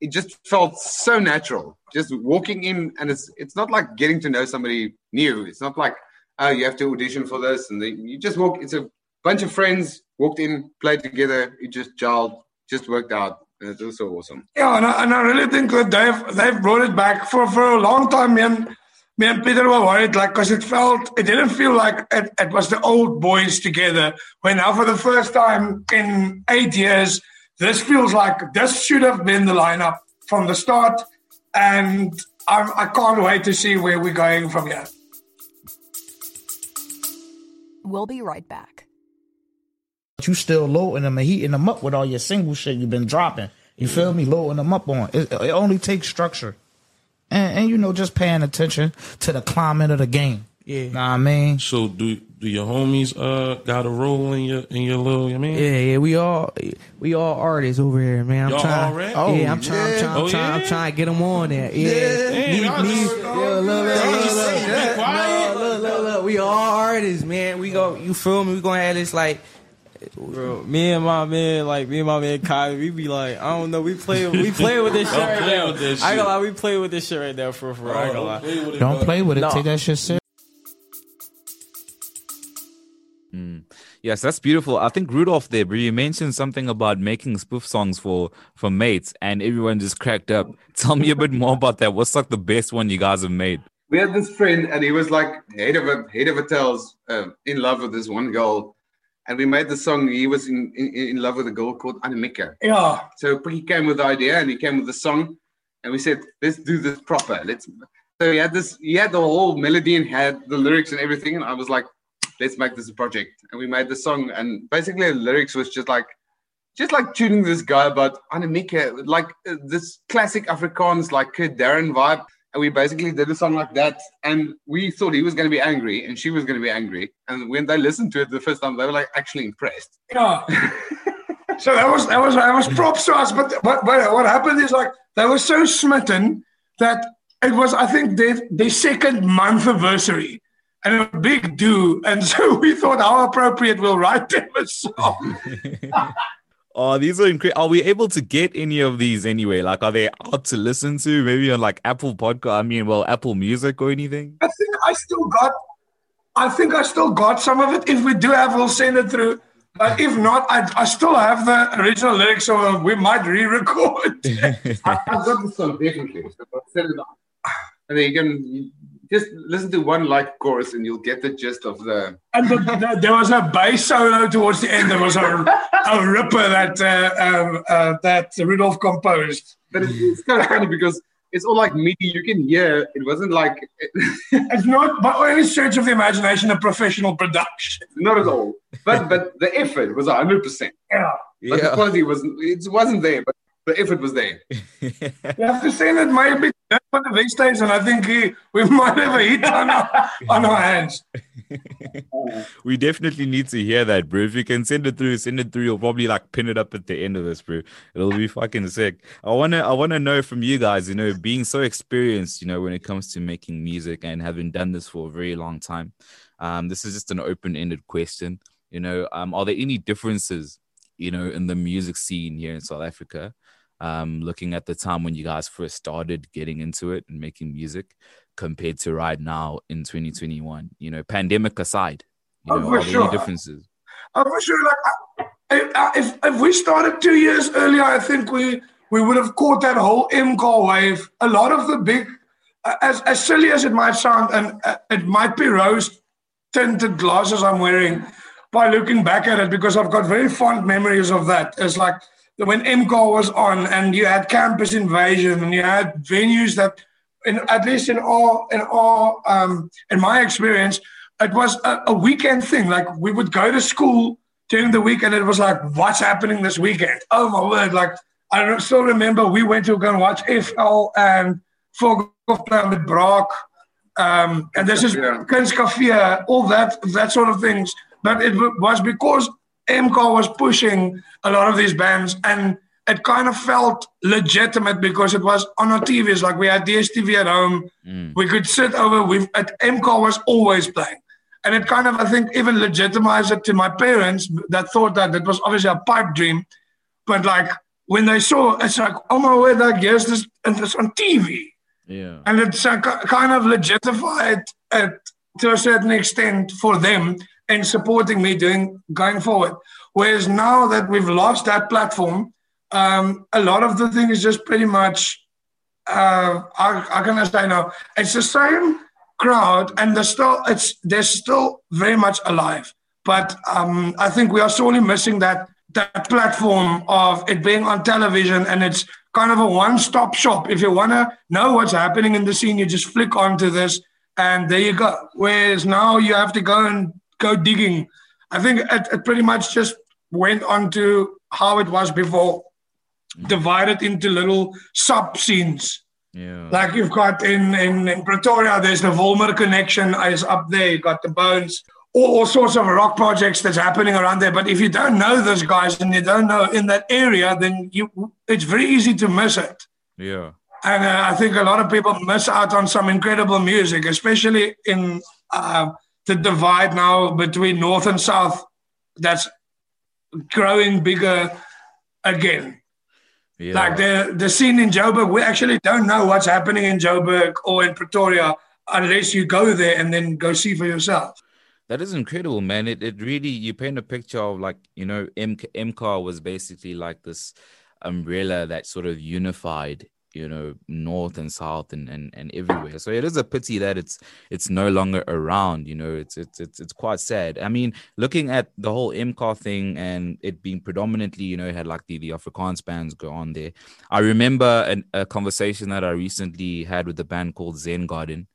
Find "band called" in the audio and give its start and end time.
407.04-407.58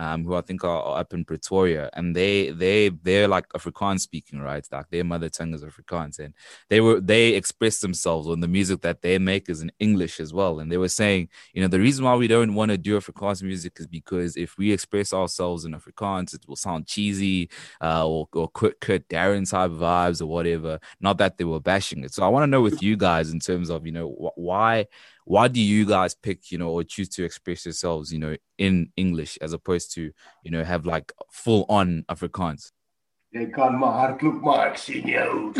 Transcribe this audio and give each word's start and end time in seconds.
um, 0.00 0.24
who 0.24 0.34
I 0.34 0.40
think 0.40 0.64
are, 0.64 0.82
are 0.82 1.00
up 1.00 1.12
in 1.12 1.26
Pretoria, 1.26 1.90
and 1.92 2.16
they 2.16 2.50
they 2.52 2.88
they're 2.88 3.28
like 3.28 3.46
Afrikaans 3.50 4.00
speaking, 4.00 4.40
right? 4.40 4.66
Like 4.72 4.88
their 4.88 5.04
mother 5.04 5.28
tongue 5.28 5.52
is 5.52 5.62
Afrikaans, 5.62 6.18
and 6.18 6.32
they 6.70 6.80
were 6.80 7.00
they 7.00 7.34
express 7.34 7.80
themselves 7.80 8.26
on 8.26 8.40
the 8.40 8.48
music 8.48 8.80
that 8.80 9.02
they 9.02 9.18
make 9.18 9.50
is 9.50 9.60
in 9.60 9.70
English 9.78 10.18
as 10.18 10.32
well. 10.32 10.58
And 10.58 10.72
they 10.72 10.78
were 10.78 10.88
saying, 10.88 11.28
you 11.52 11.60
know, 11.60 11.68
the 11.68 11.78
reason 11.78 12.06
why 12.06 12.14
we 12.14 12.28
don't 12.28 12.54
want 12.54 12.70
to 12.70 12.78
do 12.78 12.98
Afrikaans 12.98 13.42
music 13.42 13.76
is 13.78 13.86
because 13.86 14.38
if 14.38 14.56
we 14.56 14.72
express 14.72 15.12
ourselves 15.12 15.66
in 15.66 15.72
Afrikaans, 15.72 16.32
it 16.32 16.48
will 16.48 16.56
sound 16.56 16.86
cheesy 16.86 17.50
uh, 17.82 18.08
or 18.08 18.26
or 18.32 18.48
Kurt, 18.48 18.80
Kurt 18.80 19.06
Darren 19.10 19.48
type 19.48 19.72
vibes 19.72 20.22
or 20.22 20.26
whatever. 20.26 20.80
Not 21.02 21.18
that 21.18 21.36
they 21.36 21.44
were 21.44 21.60
bashing 21.60 22.04
it. 22.04 22.14
So 22.14 22.22
I 22.22 22.28
want 22.28 22.44
to 22.44 22.46
know 22.46 22.62
with 22.62 22.80
you 22.80 22.96
guys 22.96 23.32
in 23.32 23.38
terms 23.38 23.68
of 23.68 23.84
you 23.84 23.92
know 23.92 24.08
wh- 24.08 24.38
why 24.38 24.86
why 25.24 25.48
do 25.48 25.60
you 25.60 25.86
guys 25.86 26.14
pick 26.14 26.50
you 26.50 26.58
know 26.58 26.68
or 26.68 26.84
choose 26.84 27.08
to 27.08 27.24
express 27.24 27.64
yourselves 27.64 28.12
you 28.12 28.18
know 28.18 28.36
in 28.58 28.90
english 28.96 29.38
as 29.40 29.52
opposed 29.52 29.92
to 29.92 30.10
you 30.44 30.50
know 30.50 30.64
have 30.64 30.86
like 30.86 31.12
full 31.30 31.64
on 31.68 32.04
afrikaans 32.08 32.72
Jy 33.30 33.44
kan 33.54 33.76
maar 33.78 33.92
hardloop 33.94 34.40
maar 34.42 34.72
ek 34.72 34.78
sien 34.78 35.06
jou. 35.06 35.52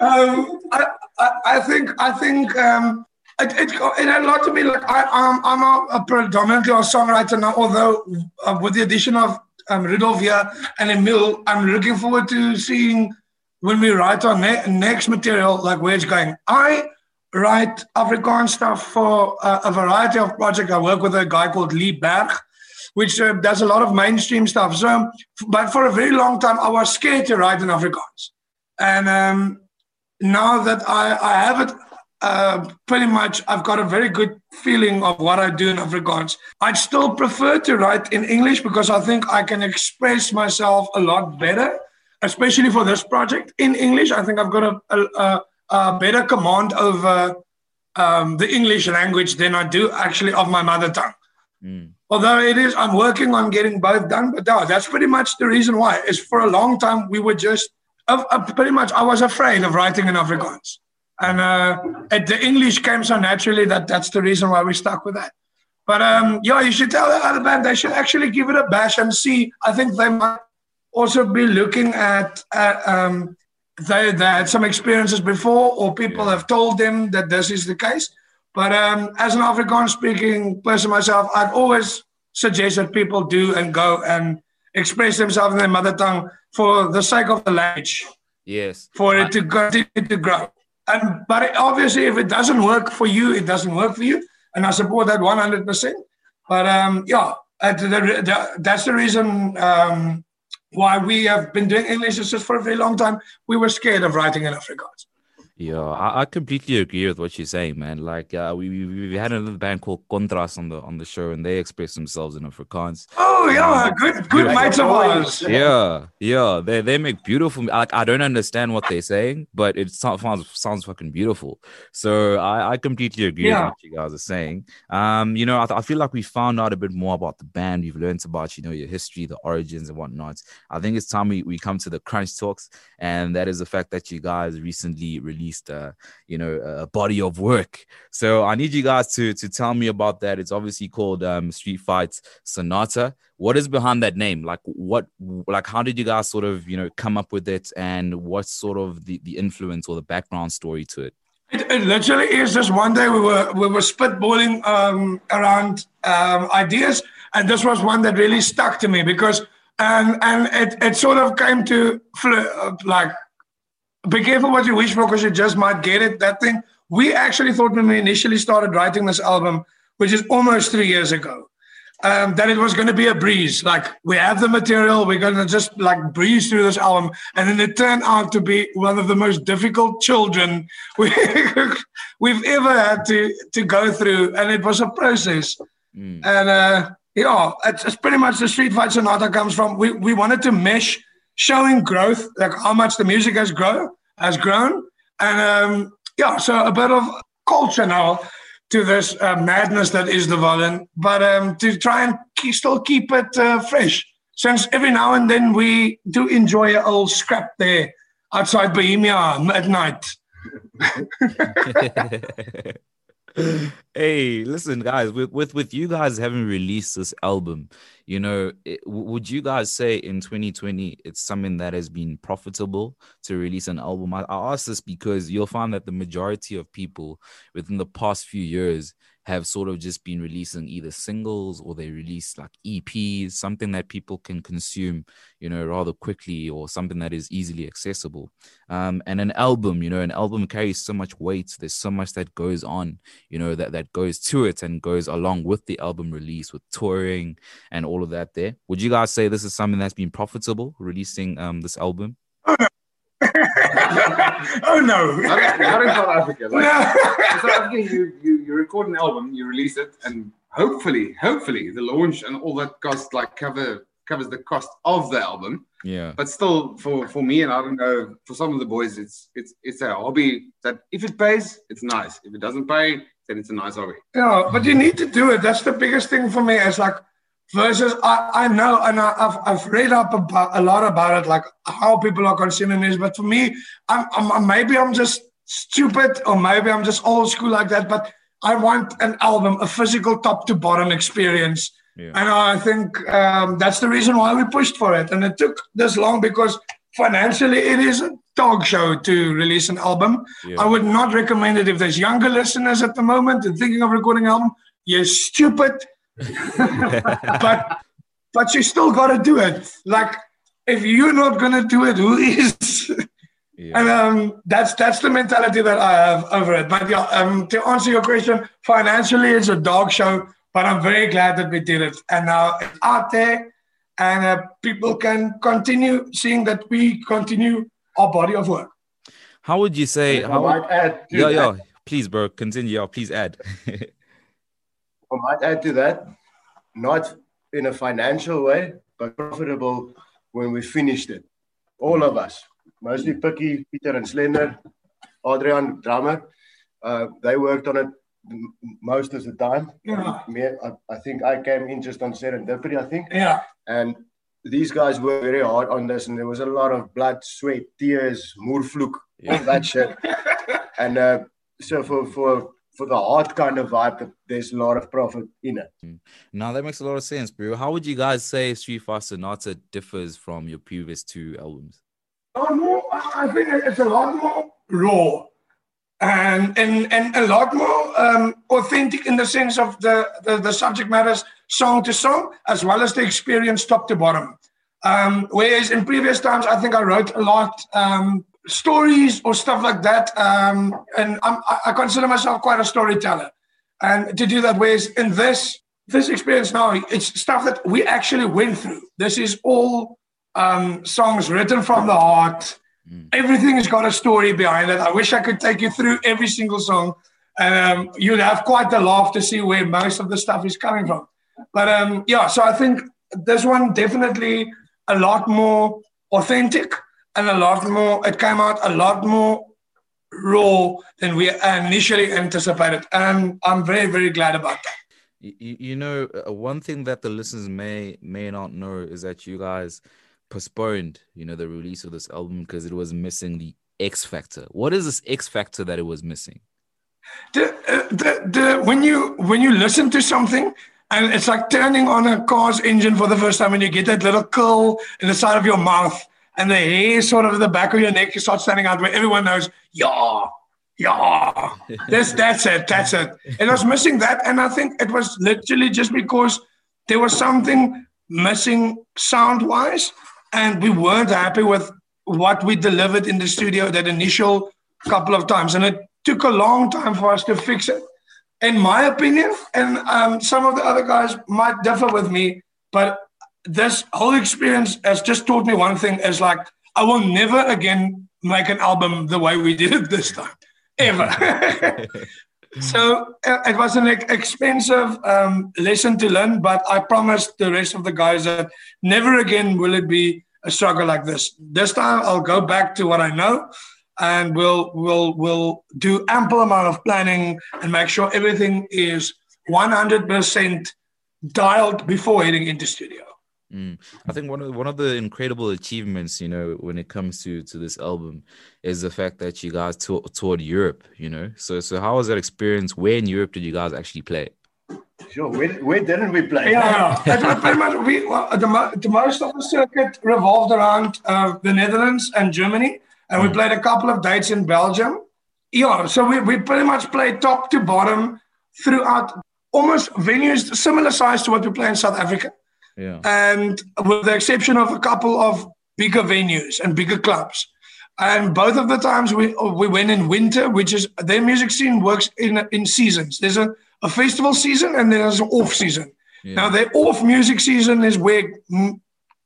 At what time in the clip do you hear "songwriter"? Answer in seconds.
6.76-7.38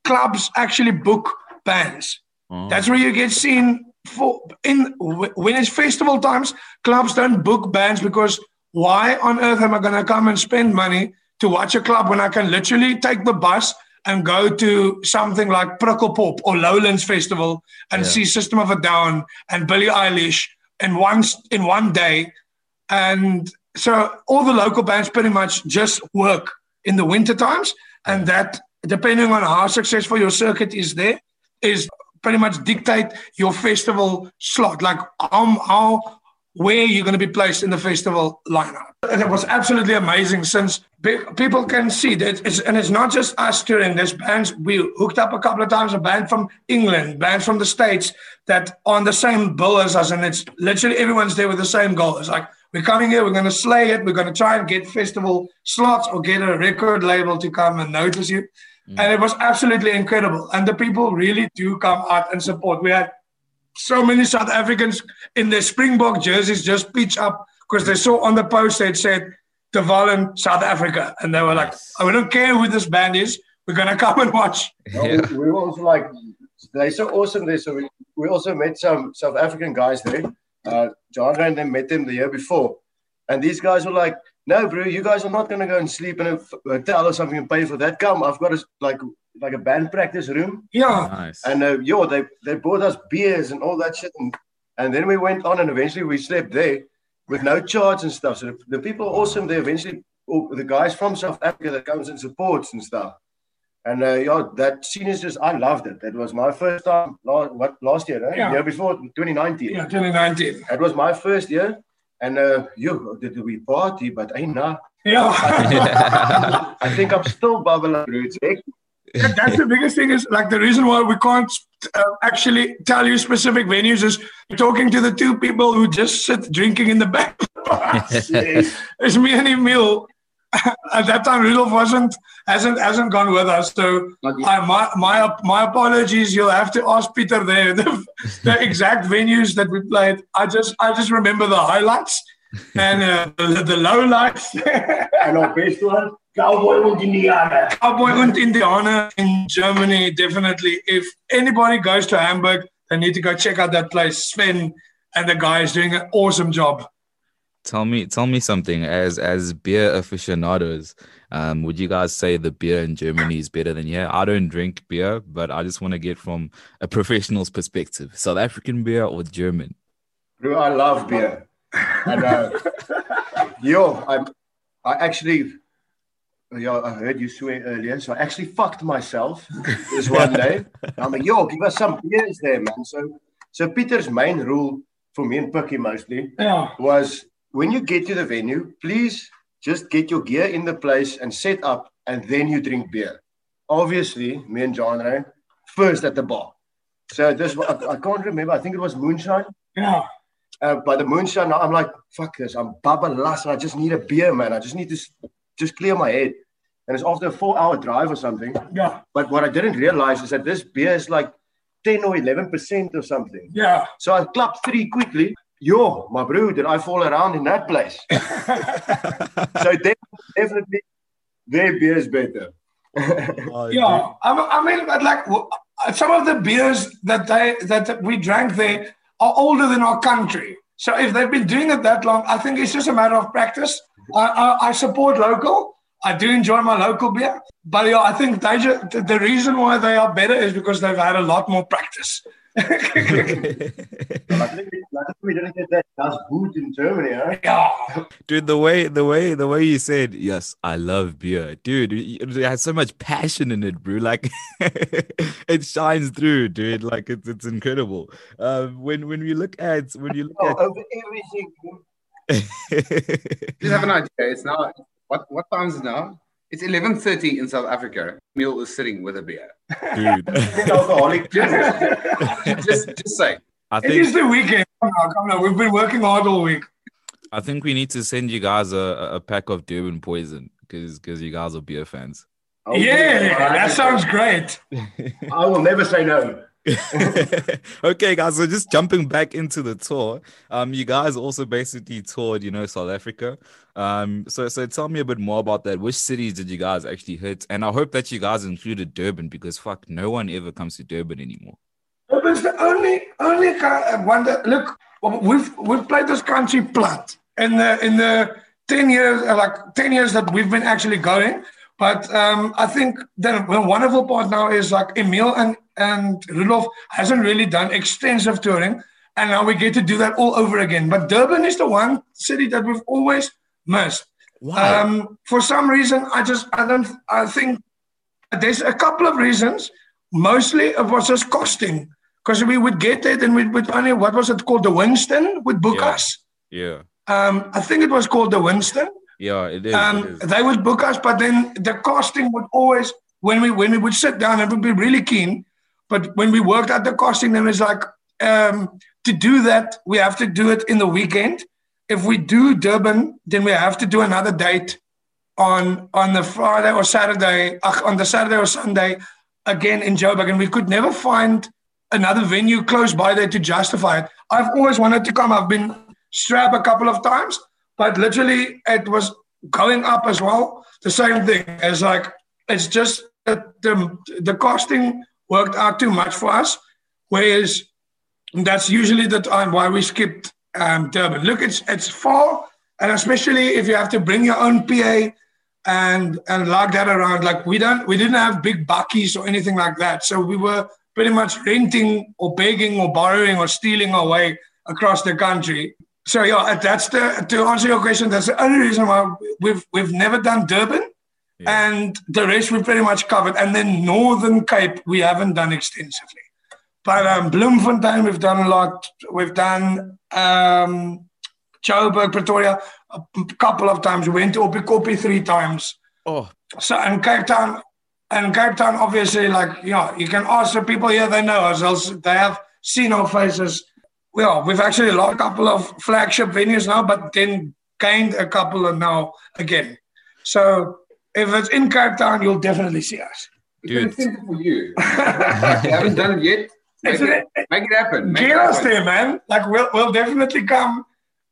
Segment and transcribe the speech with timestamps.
[0.04, 1.30] clubs actually book
[1.64, 2.20] bands.
[2.50, 2.68] Oh.
[2.68, 6.52] That's where you get seen for in wh- when it's festival times.
[6.84, 8.38] Clubs don't book bands because
[8.72, 12.08] why on earth am I going to come and spend money to watch a club
[12.08, 13.74] when I can literally take the bus
[14.04, 18.08] and go to something like Pukkelpop or Lowlands Festival and Yeah.
[18.08, 20.48] see System of a Down and Billie Eilish
[20.80, 22.32] in one in one day,
[22.88, 26.52] and so all the local bands pretty much just work
[26.84, 27.74] in the winter times,
[28.06, 31.20] and that depending on how successful your circuit is there
[31.62, 31.88] is
[32.22, 36.17] pretty much dictate your festival slot, like how, how
[36.58, 38.90] where you're going to be placed in the festival lineup.
[39.08, 43.12] And it was absolutely amazing since pe- people can see that it's, and it's not
[43.12, 43.94] just us touring.
[43.94, 47.58] There's bands, we hooked up a couple of times, a band from England, bands from
[47.58, 48.12] the States
[48.48, 50.10] that are on the same bill as us.
[50.10, 52.18] And it's literally everyone's there with the same goal.
[52.18, 54.66] It's like, we're coming here, we're going to slay it, we're going to try and
[54.66, 58.42] get festival slots or get a record label to come and notice you.
[58.88, 58.98] Mm.
[58.98, 60.50] And it was absolutely incredible.
[60.52, 62.82] And the people really do come out and support.
[62.82, 63.12] We had
[63.78, 65.02] so many South Africans
[65.36, 69.34] in their Springbok jerseys just pitch up because they saw on the poster it said
[69.72, 71.14] De Wallen, South Africa.
[71.20, 73.40] And they were like, oh, we don't care who this band is.
[73.66, 74.70] We're going to come and watch.
[74.92, 76.10] No, we, we were also like,
[76.72, 77.58] they're so awesome there.
[77.58, 80.24] So we, we also met some South African guys there.
[80.66, 82.78] Uh, John and them met them the year before.
[83.28, 85.90] And these guys were like, no, bro, you guys are not going to go and
[85.90, 87.98] sleep in a hotel or something and pay for that.
[87.98, 88.98] Come, I've got a, like
[89.40, 90.68] like a band practice room.
[90.72, 91.08] Yeah.
[91.10, 91.42] Nice.
[91.44, 94.12] And uh, yo, they, they bought us beers and all that shit.
[94.18, 94.34] And,
[94.76, 96.84] and then we went on and eventually we slept there
[97.28, 98.38] with no charge and stuff.
[98.38, 102.08] So the, the people are awesome They Eventually, the guys from South Africa that comes
[102.08, 103.14] and supports and stuff.
[103.84, 105.98] And uh, yeah, that scene is just, I loved it.
[106.02, 108.36] It was my first time, last, what, last year, eh?
[108.36, 108.52] Yeah.
[108.52, 109.70] year before, 2019.
[109.70, 110.64] Yeah, 2019.
[110.70, 111.78] It was my first year.
[112.20, 114.10] And uh, yo, did we party?
[114.10, 114.76] But I know.
[115.04, 115.32] Yeah.
[116.80, 118.64] I think I'm still bubbling through it.
[118.64, 118.74] And
[119.36, 121.50] that's the biggest thing is like the reason why we can't
[121.94, 124.18] uh, actually tell you specific venues is
[124.56, 127.38] talking to the two people who just sit drinking in the back.
[129.00, 130.06] It's me and Emil.
[130.94, 133.72] At that time, Rudolf wasn't hasn't hasn't gone with us.
[133.74, 136.34] So I, my my my apologies.
[136.34, 138.04] You'll have to ask Peter there the,
[138.44, 140.22] the exact venues that we played.
[140.34, 142.22] I just I just remember the highlights
[142.74, 144.54] and uh, the, the low lights.
[145.24, 147.68] and our best one, Cowboy und Indianer.
[147.80, 150.80] Cowboy und Indianer in Germany, definitely.
[150.86, 154.24] If anybody goes to Hamburg, they need to go check out that place.
[154.30, 154.74] Sven
[155.14, 156.86] and the guys doing an awesome job.
[157.64, 158.84] Tell me, tell me something.
[158.84, 160.94] As as beer aficionados,
[161.30, 164.08] um, would you guys say the beer in Germany is better than here?
[164.10, 168.38] I don't drink beer, but I just want to get from a professional's perspective: South
[168.38, 169.74] African beer or German?
[170.40, 171.47] Bro, I love beer.
[171.72, 172.50] And uh,
[173.62, 174.24] yo, I,
[174.84, 175.52] I actually,
[176.52, 179.46] yo, I heard you swear earlier, so I actually fucked myself
[179.90, 180.64] this one day.
[180.96, 182.84] I'm like, yo, give us some beers there, man.
[182.84, 183.18] So,
[183.52, 184.80] so Peter's main rule
[185.14, 186.68] for me and Pucky mostly Yeah.
[186.78, 189.30] was when you get to the venue, please
[189.62, 193.20] just get your gear in the place and set up, and then you drink beer.
[193.68, 195.24] Obviously, me and Jandre
[195.66, 196.52] first at the bar.
[197.12, 198.52] So this, I, I can't remember.
[198.52, 199.44] I think it was moonshine.
[199.76, 200.02] Yeah.
[200.60, 201.52] Uh, by the moonshine.
[201.52, 202.54] I'm like, fuck this.
[202.54, 203.46] I'm Baba Las.
[203.46, 204.52] I just need a beer, man.
[204.52, 204.98] I just need to
[205.58, 206.34] just clear my head.
[206.86, 208.54] And it's after a four hour drive or something.
[208.72, 209.00] Yeah.
[209.12, 211.32] But what I didn't realize is that this beer is like
[211.84, 213.50] 10 or 11% or something.
[213.52, 213.84] Yeah.
[213.98, 215.34] So I clapped three quickly.
[215.60, 217.98] Yo, my bro, did I fall around in that place?
[219.62, 219.76] so
[220.36, 220.80] definitely
[221.46, 222.52] their beer is better.
[222.96, 225.26] Yeah, I, mean- I mean, but like
[225.94, 230.56] some of the beers that they that we drank there are older than our country.
[230.76, 233.32] So if they've been doing it that long, I think it's just a matter of
[233.32, 233.80] practice.
[234.14, 235.77] I, I, I support local.
[236.04, 239.56] I do enjoy my local beer, but yeah, I think they just, the, the reason
[239.58, 242.22] why they are better is because they've had a lot more practice.
[242.58, 243.72] Luckily,
[244.30, 247.36] luckily we didn't get that Das Boot in Germany, huh?
[247.44, 251.92] Yeah, Dude, the way the way the way you said yes, I love beer, dude.
[251.92, 253.96] It it has so much passion in it, bro.
[253.96, 254.28] Like
[254.60, 256.82] it shines through, dude.
[256.82, 258.10] Like it's it's incredible.
[258.40, 261.52] Um, when when we look at when you look Oh, at over everything.
[263.60, 264.08] Just have an idea.
[264.18, 264.72] It's now
[265.08, 266.20] what what time is it now?
[266.50, 268.18] It's eleven thirty in South Africa.
[268.34, 269.48] Neil is sitting with a beer.
[269.94, 270.28] dude,
[270.70, 271.30] Alcoholic.
[271.30, 273.38] just just say.
[273.70, 274.64] I think is the weekend.
[274.82, 275.42] Come on, come on.
[275.42, 276.64] We've been working hard all week.
[277.32, 280.98] I think we need to send you guys a, a pack of Durban Poison because
[280.98, 282.26] because you guys are beer fans.
[282.72, 284.60] Yeah, that sounds great.
[285.32, 286.44] I will never say no.
[287.84, 288.36] okay, guys.
[288.36, 292.66] So just jumping back into the tour, um, you guys also basically toured, you know,
[292.66, 293.38] South Africa.
[293.76, 295.80] Um, so so tell me a bit more about that.
[295.80, 297.46] Which cities did you guys actually hit?
[297.48, 300.84] And I hope that you guys included Durban because fuck, no one ever comes to
[300.84, 301.58] Durban anymore.
[302.10, 303.52] Durban's the only only
[304.04, 304.78] one that look.
[305.02, 309.92] We've we've played this country plat in the in the ten years uh, like ten
[309.92, 311.44] years that we've been actually going.
[311.78, 317.22] But um, I think the, wonderful part now is like Emil and and Rudolf hasn't
[317.22, 318.82] really done extensive touring,
[319.16, 320.88] and now we get to do that all over again.
[320.88, 323.30] But Durban is the one city that we've always
[323.64, 324.06] missed.
[324.40, 324.82] Wow.
[324.82, 327.62] Um, for some reason, I just I don't I think
[328.40, 329.70] there's a couple of reasons.
[330.12, 331.88] Mostly it was just costing
[332.24, 335.42] because we would get it and we would only what was it called the Winston
[335.44, 335.94] would book Yeah.
[335.94, 336.18] us.
[336.50, 338.88] yeah, Um, I think it was called the Winston.
[339.18, 339.74] Yeah, it is.
[339.74, 340.18] Um, it is.
[340.30, 343.94] they would book us, but then the costing would always when we when we would
[343.94, 345.44] sit down, it would be really keen.
[345.88, 347.82] But when we worked out the costing, then it's like
[348.20, 351.44] um, to do that, we have to do it in the weekend.
[351.88, 354.78] If we do Durban, then we have to do another date
[355.36, 358.98] on on the Friday or Saturday, ach, on the Saturday or Sunday,
[359.46, 361.48] again in Joburg, and we could never find
[361.90, 364.10] another venue close by there to justify it.
[364.30, 365.32] I've always wanted to come.
[365.32, 365.74] I've been
[366.10, 367.38] strap a couple of times,
[367.78, 369.14] but literally it was
[369.50, 370.66] going up as well.
[370.82, 372.12] The same thing as like
[372.48, 376.58] it's just that the the costing worked out too much for us,
[377.08, 377.62] whereas
[378.34, 381.22] that's usually the time why we skipped um, Durban.
[381.22, 382.44] Look, it's it's far,
[382.80, 385.10] and especially if you have to bring your own PA
[385.66, 387.24] and and lug that around.
[387.24, 390.68] Like we don't we didn't have big buckies or anything like that, so we were
[390.94, 395.74] pretty much renting or begging or borrowing or stealing our way across the country.
[396.08, 398.08] So yeah, that's the to answer your question.
[398.08, 400.84] That's the only reason why we've we've never done Durban,
[401.46, 403.36] and the rest we've pretty much covered.
[403.36, 406.22] And then Northern Cape we haven't done extensively.
[406.82, 408.86] But um, Bloemfontein we've done a lot.
[409.12, 411.04] We've done um,
[411.62, 412.58] Joburg, Pretoria
[412.90, 413.00] a
[413.38, 414.08] couple of times.
[414.08, 415.78] We went to Oppikoppi three times.
[416.06, 417.60] Oh, So and Cape Town,
[418.10, 421.06] and Cape Town, obviously, like yeah, you can ask the people here.
[421.06, 421.90] They know us.
[421.90, 423.62] They have seen our faces.
[424.12, 428.66] Well, we've actually lost a couple of flagship venues now, but then gained a couple
[428.66, 429.78] of now again.
[430.24, 430.78] So
[431.14, 433.28] if it's in Cape Town, you'll definitely see us.
[433.62, 434.74] It's been simple for you.
[434.78, 434.84] you
[435.70, 436.50] haven't done it yet.
[436.82, 438.12] Make it, make it happen.
[438.12, 439.20] Make it Get us there, man.
[439.28, 440.84] Like we'll we'll definitely come.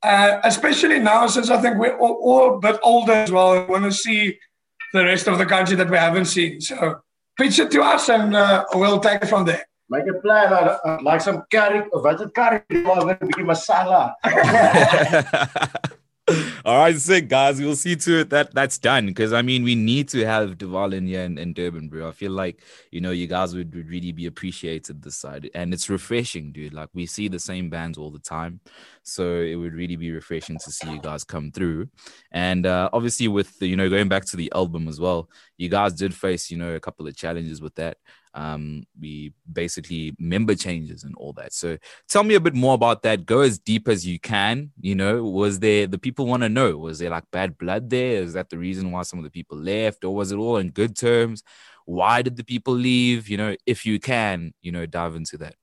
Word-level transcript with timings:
Uh, 0.02 0.40
especially 0.44 0.98
now, 0.98 1.26
since 1.26 1.50
I 1.50 1.60
think 1.60 1.78
we're 1.78 1.96
all, 1.98 2.18
all 2.22 2.56
a 2.56 2.58
bit 2.58 2.78
older 2.82 3.12
as 3.12 3.30
well, 3.30 3.54
and 3.54 3.68
want 3.68 3.84
to 3.84 3.92
see 3.92 4.38
the 4.92 5.04
rest 5.04 5.28
of 5.28 5.38
the 5.38 5.46
country 5.46 5.76
that 5.76 5.88
we 5.88 5.96
haven't 5.96 6.26
seen. 6.26 6.60
So 6.60 7.00
pitch 7.38 7.58
it 7.58 7.70
to 7.72 7.82
us, 7.82 8.08
and 8.08 8.34
uh, 8.34 8.64
we'll 8.74 9.00
take 9.00 9.22
it 9.22 9.26
from 9.26 9.44
there. 9.46 9.66
Make 9.88 10.08
a 10.08 10.14
plan. 10.20 10.52
I'd, 10.52 10.78
I'd 10.84 11.02
like 11.02 11.20
some 11.20 11.44
curry. 11.48 11.86
Wat 11.90 12.18
het 12.18 12.32
curry? 12.32 12.82
Maar 12.82 12.96
een 12.96 13.16
beetje 13.18 13.44
masala. 13.44 14.18
All 16.64 16.78
right, 16.78 16.98
sick 16.98 17.28
guys. 17.28 17.60
We'll 17.60 17.76
see 17.76 17.94
to 17.94 18.18
it 18.18 18.30
that 18.30 18.52
that's 18.52 18.78
done. 18.78 19.06
Because 19.06 19.32
I 19.32 19.42
mean, 19.42 19.62
we 19.62 19.76
need 19.76 20.08
to 20.08 20.26
have 20.26 20.58
De 20.58 20.66
Wallen 20.66 21.04
in 21.04 21.06
here 21.06 21.20
in, 21.20 21.38
in 21.38 21.52
Durban, 21.52 21.88
bro. 21.88 22.08
I 22.08 22.10
feel 22.10 22.32
like 22.32 22.62
you 22.90 23.00
know 23.00 23.12
you 23.12 23.28
guys 23.28 23.54
would, 23.54 23.72
would 23.76 23.88
really 23.88 24.10
be 24.10 24.26
appreciated 24.26 25.00
this 25.00 25.16
side, 25.16 25.48
and 25.54 25.72
it's 25.72 25.88
refreshing, 25.88 26.50
dude. 26.50 26.74
Like 26.74 26.88
we 26.92 27.06
see 27.06 27.28
the 27.28 27.38
same 27.38 27.70
bands 27.70 27.96
all 27.96 28.10
the 28.10 28.18
time, 28.18 28.58
so 29.04 29.36
it 29.36 29.54
would 29.54 29.74
really 29.74 29.94
be 29.94 30.10
refreshing 30.10 30.58
to 30.58 30.72
see 30.72 30.90
you 30.90 31.00
guys 31.00 31.22
come 31.22 31.52
through. 31.52 31.88
And 32.32 32.66
uh, 32.66 32.90
obviously, 32.92 33.28
with 33.28 33.56
the, 33.60 33.68
you 33.68 33.76
know 33.76 33.88
going 33.88 34.08
back 34.08 34.24
to 34.24 34.36
the 34.36 34.50
album 34.52 34.88
as 34.88 34.98
well, 34.98 35.30
you 35.58 35.68
guys 35.68 35.92
did 35.92 36.12
face 36.12 36.50
you 36.50 36.56
know 36.56 36.74
a 36.74 36.80
couple 36.80 37.06
of 37.06 37.16
challenges 37.16 37.60
with 37.60 37.76
that. 37.76 37.98
Um, 38.36 38.84
we 39.00 39.32
basically 39.50 40.14
member 40.18 40.54
changes 40.54 41.04
and 41.04 41.14
all 41.16 41.32
that. 41.32 41.54
So 41.54 41.78
tell 42.06 42.22
me 42.22 42.34
a 42.34 42.40
bit 42.40 42.54
more 42.54 42.74
about 42.74 43.02
that. 43.02 43.24
Go 43.24 43.40
as 43.40 43.58
deep 43.58 43.88
as 43.88 44.06
you 44.06 44.20
can. 44.20 44.72
You 44.78 44.94
know, 44.94 45.24
was 45.24 45.58
there 45.60 45.86
the 45.86 45.98
people 45.98 46.26
want 46.26 46.42
to 46.42 46.50
know? 46.50 46.76
Was 46.76 46.98
there 46.98 47.08
like 47.08 47.24
bad 47.32 47.56
blood 47.56 47.88
there? 47.88 48.22
Is 48.22 48.34
that 48.34 48.50
the 48.50 48.58
reason 48.58 48.92
why 48.92 49.02
some 49.02 49.18
of 49.18 49.24
the 49.24 49.30
people 49.30 49.56
left, 49.56 50.04
or 50.04 50.14
was 50.14 50.32
it 50.32 50.36
all 50.36 50.58
in 50.58 50.68
good 50.70 50.94
terms? 50.96 51.42
Why 51.86 52.20
did 52.20 52.36
the 52.36 52.44
people 52.44 52.74
leave? 52.74 53.28
You 53.28 53.38
know, 53.38 53.56
if 53.64 53.86
you 53.86 53.98
can, 53.98 54.52
you 54.60 54.70
know, 54.70 54.84
dive 54.84 55.16
into 55.16 55.38
that. 55.38 55.54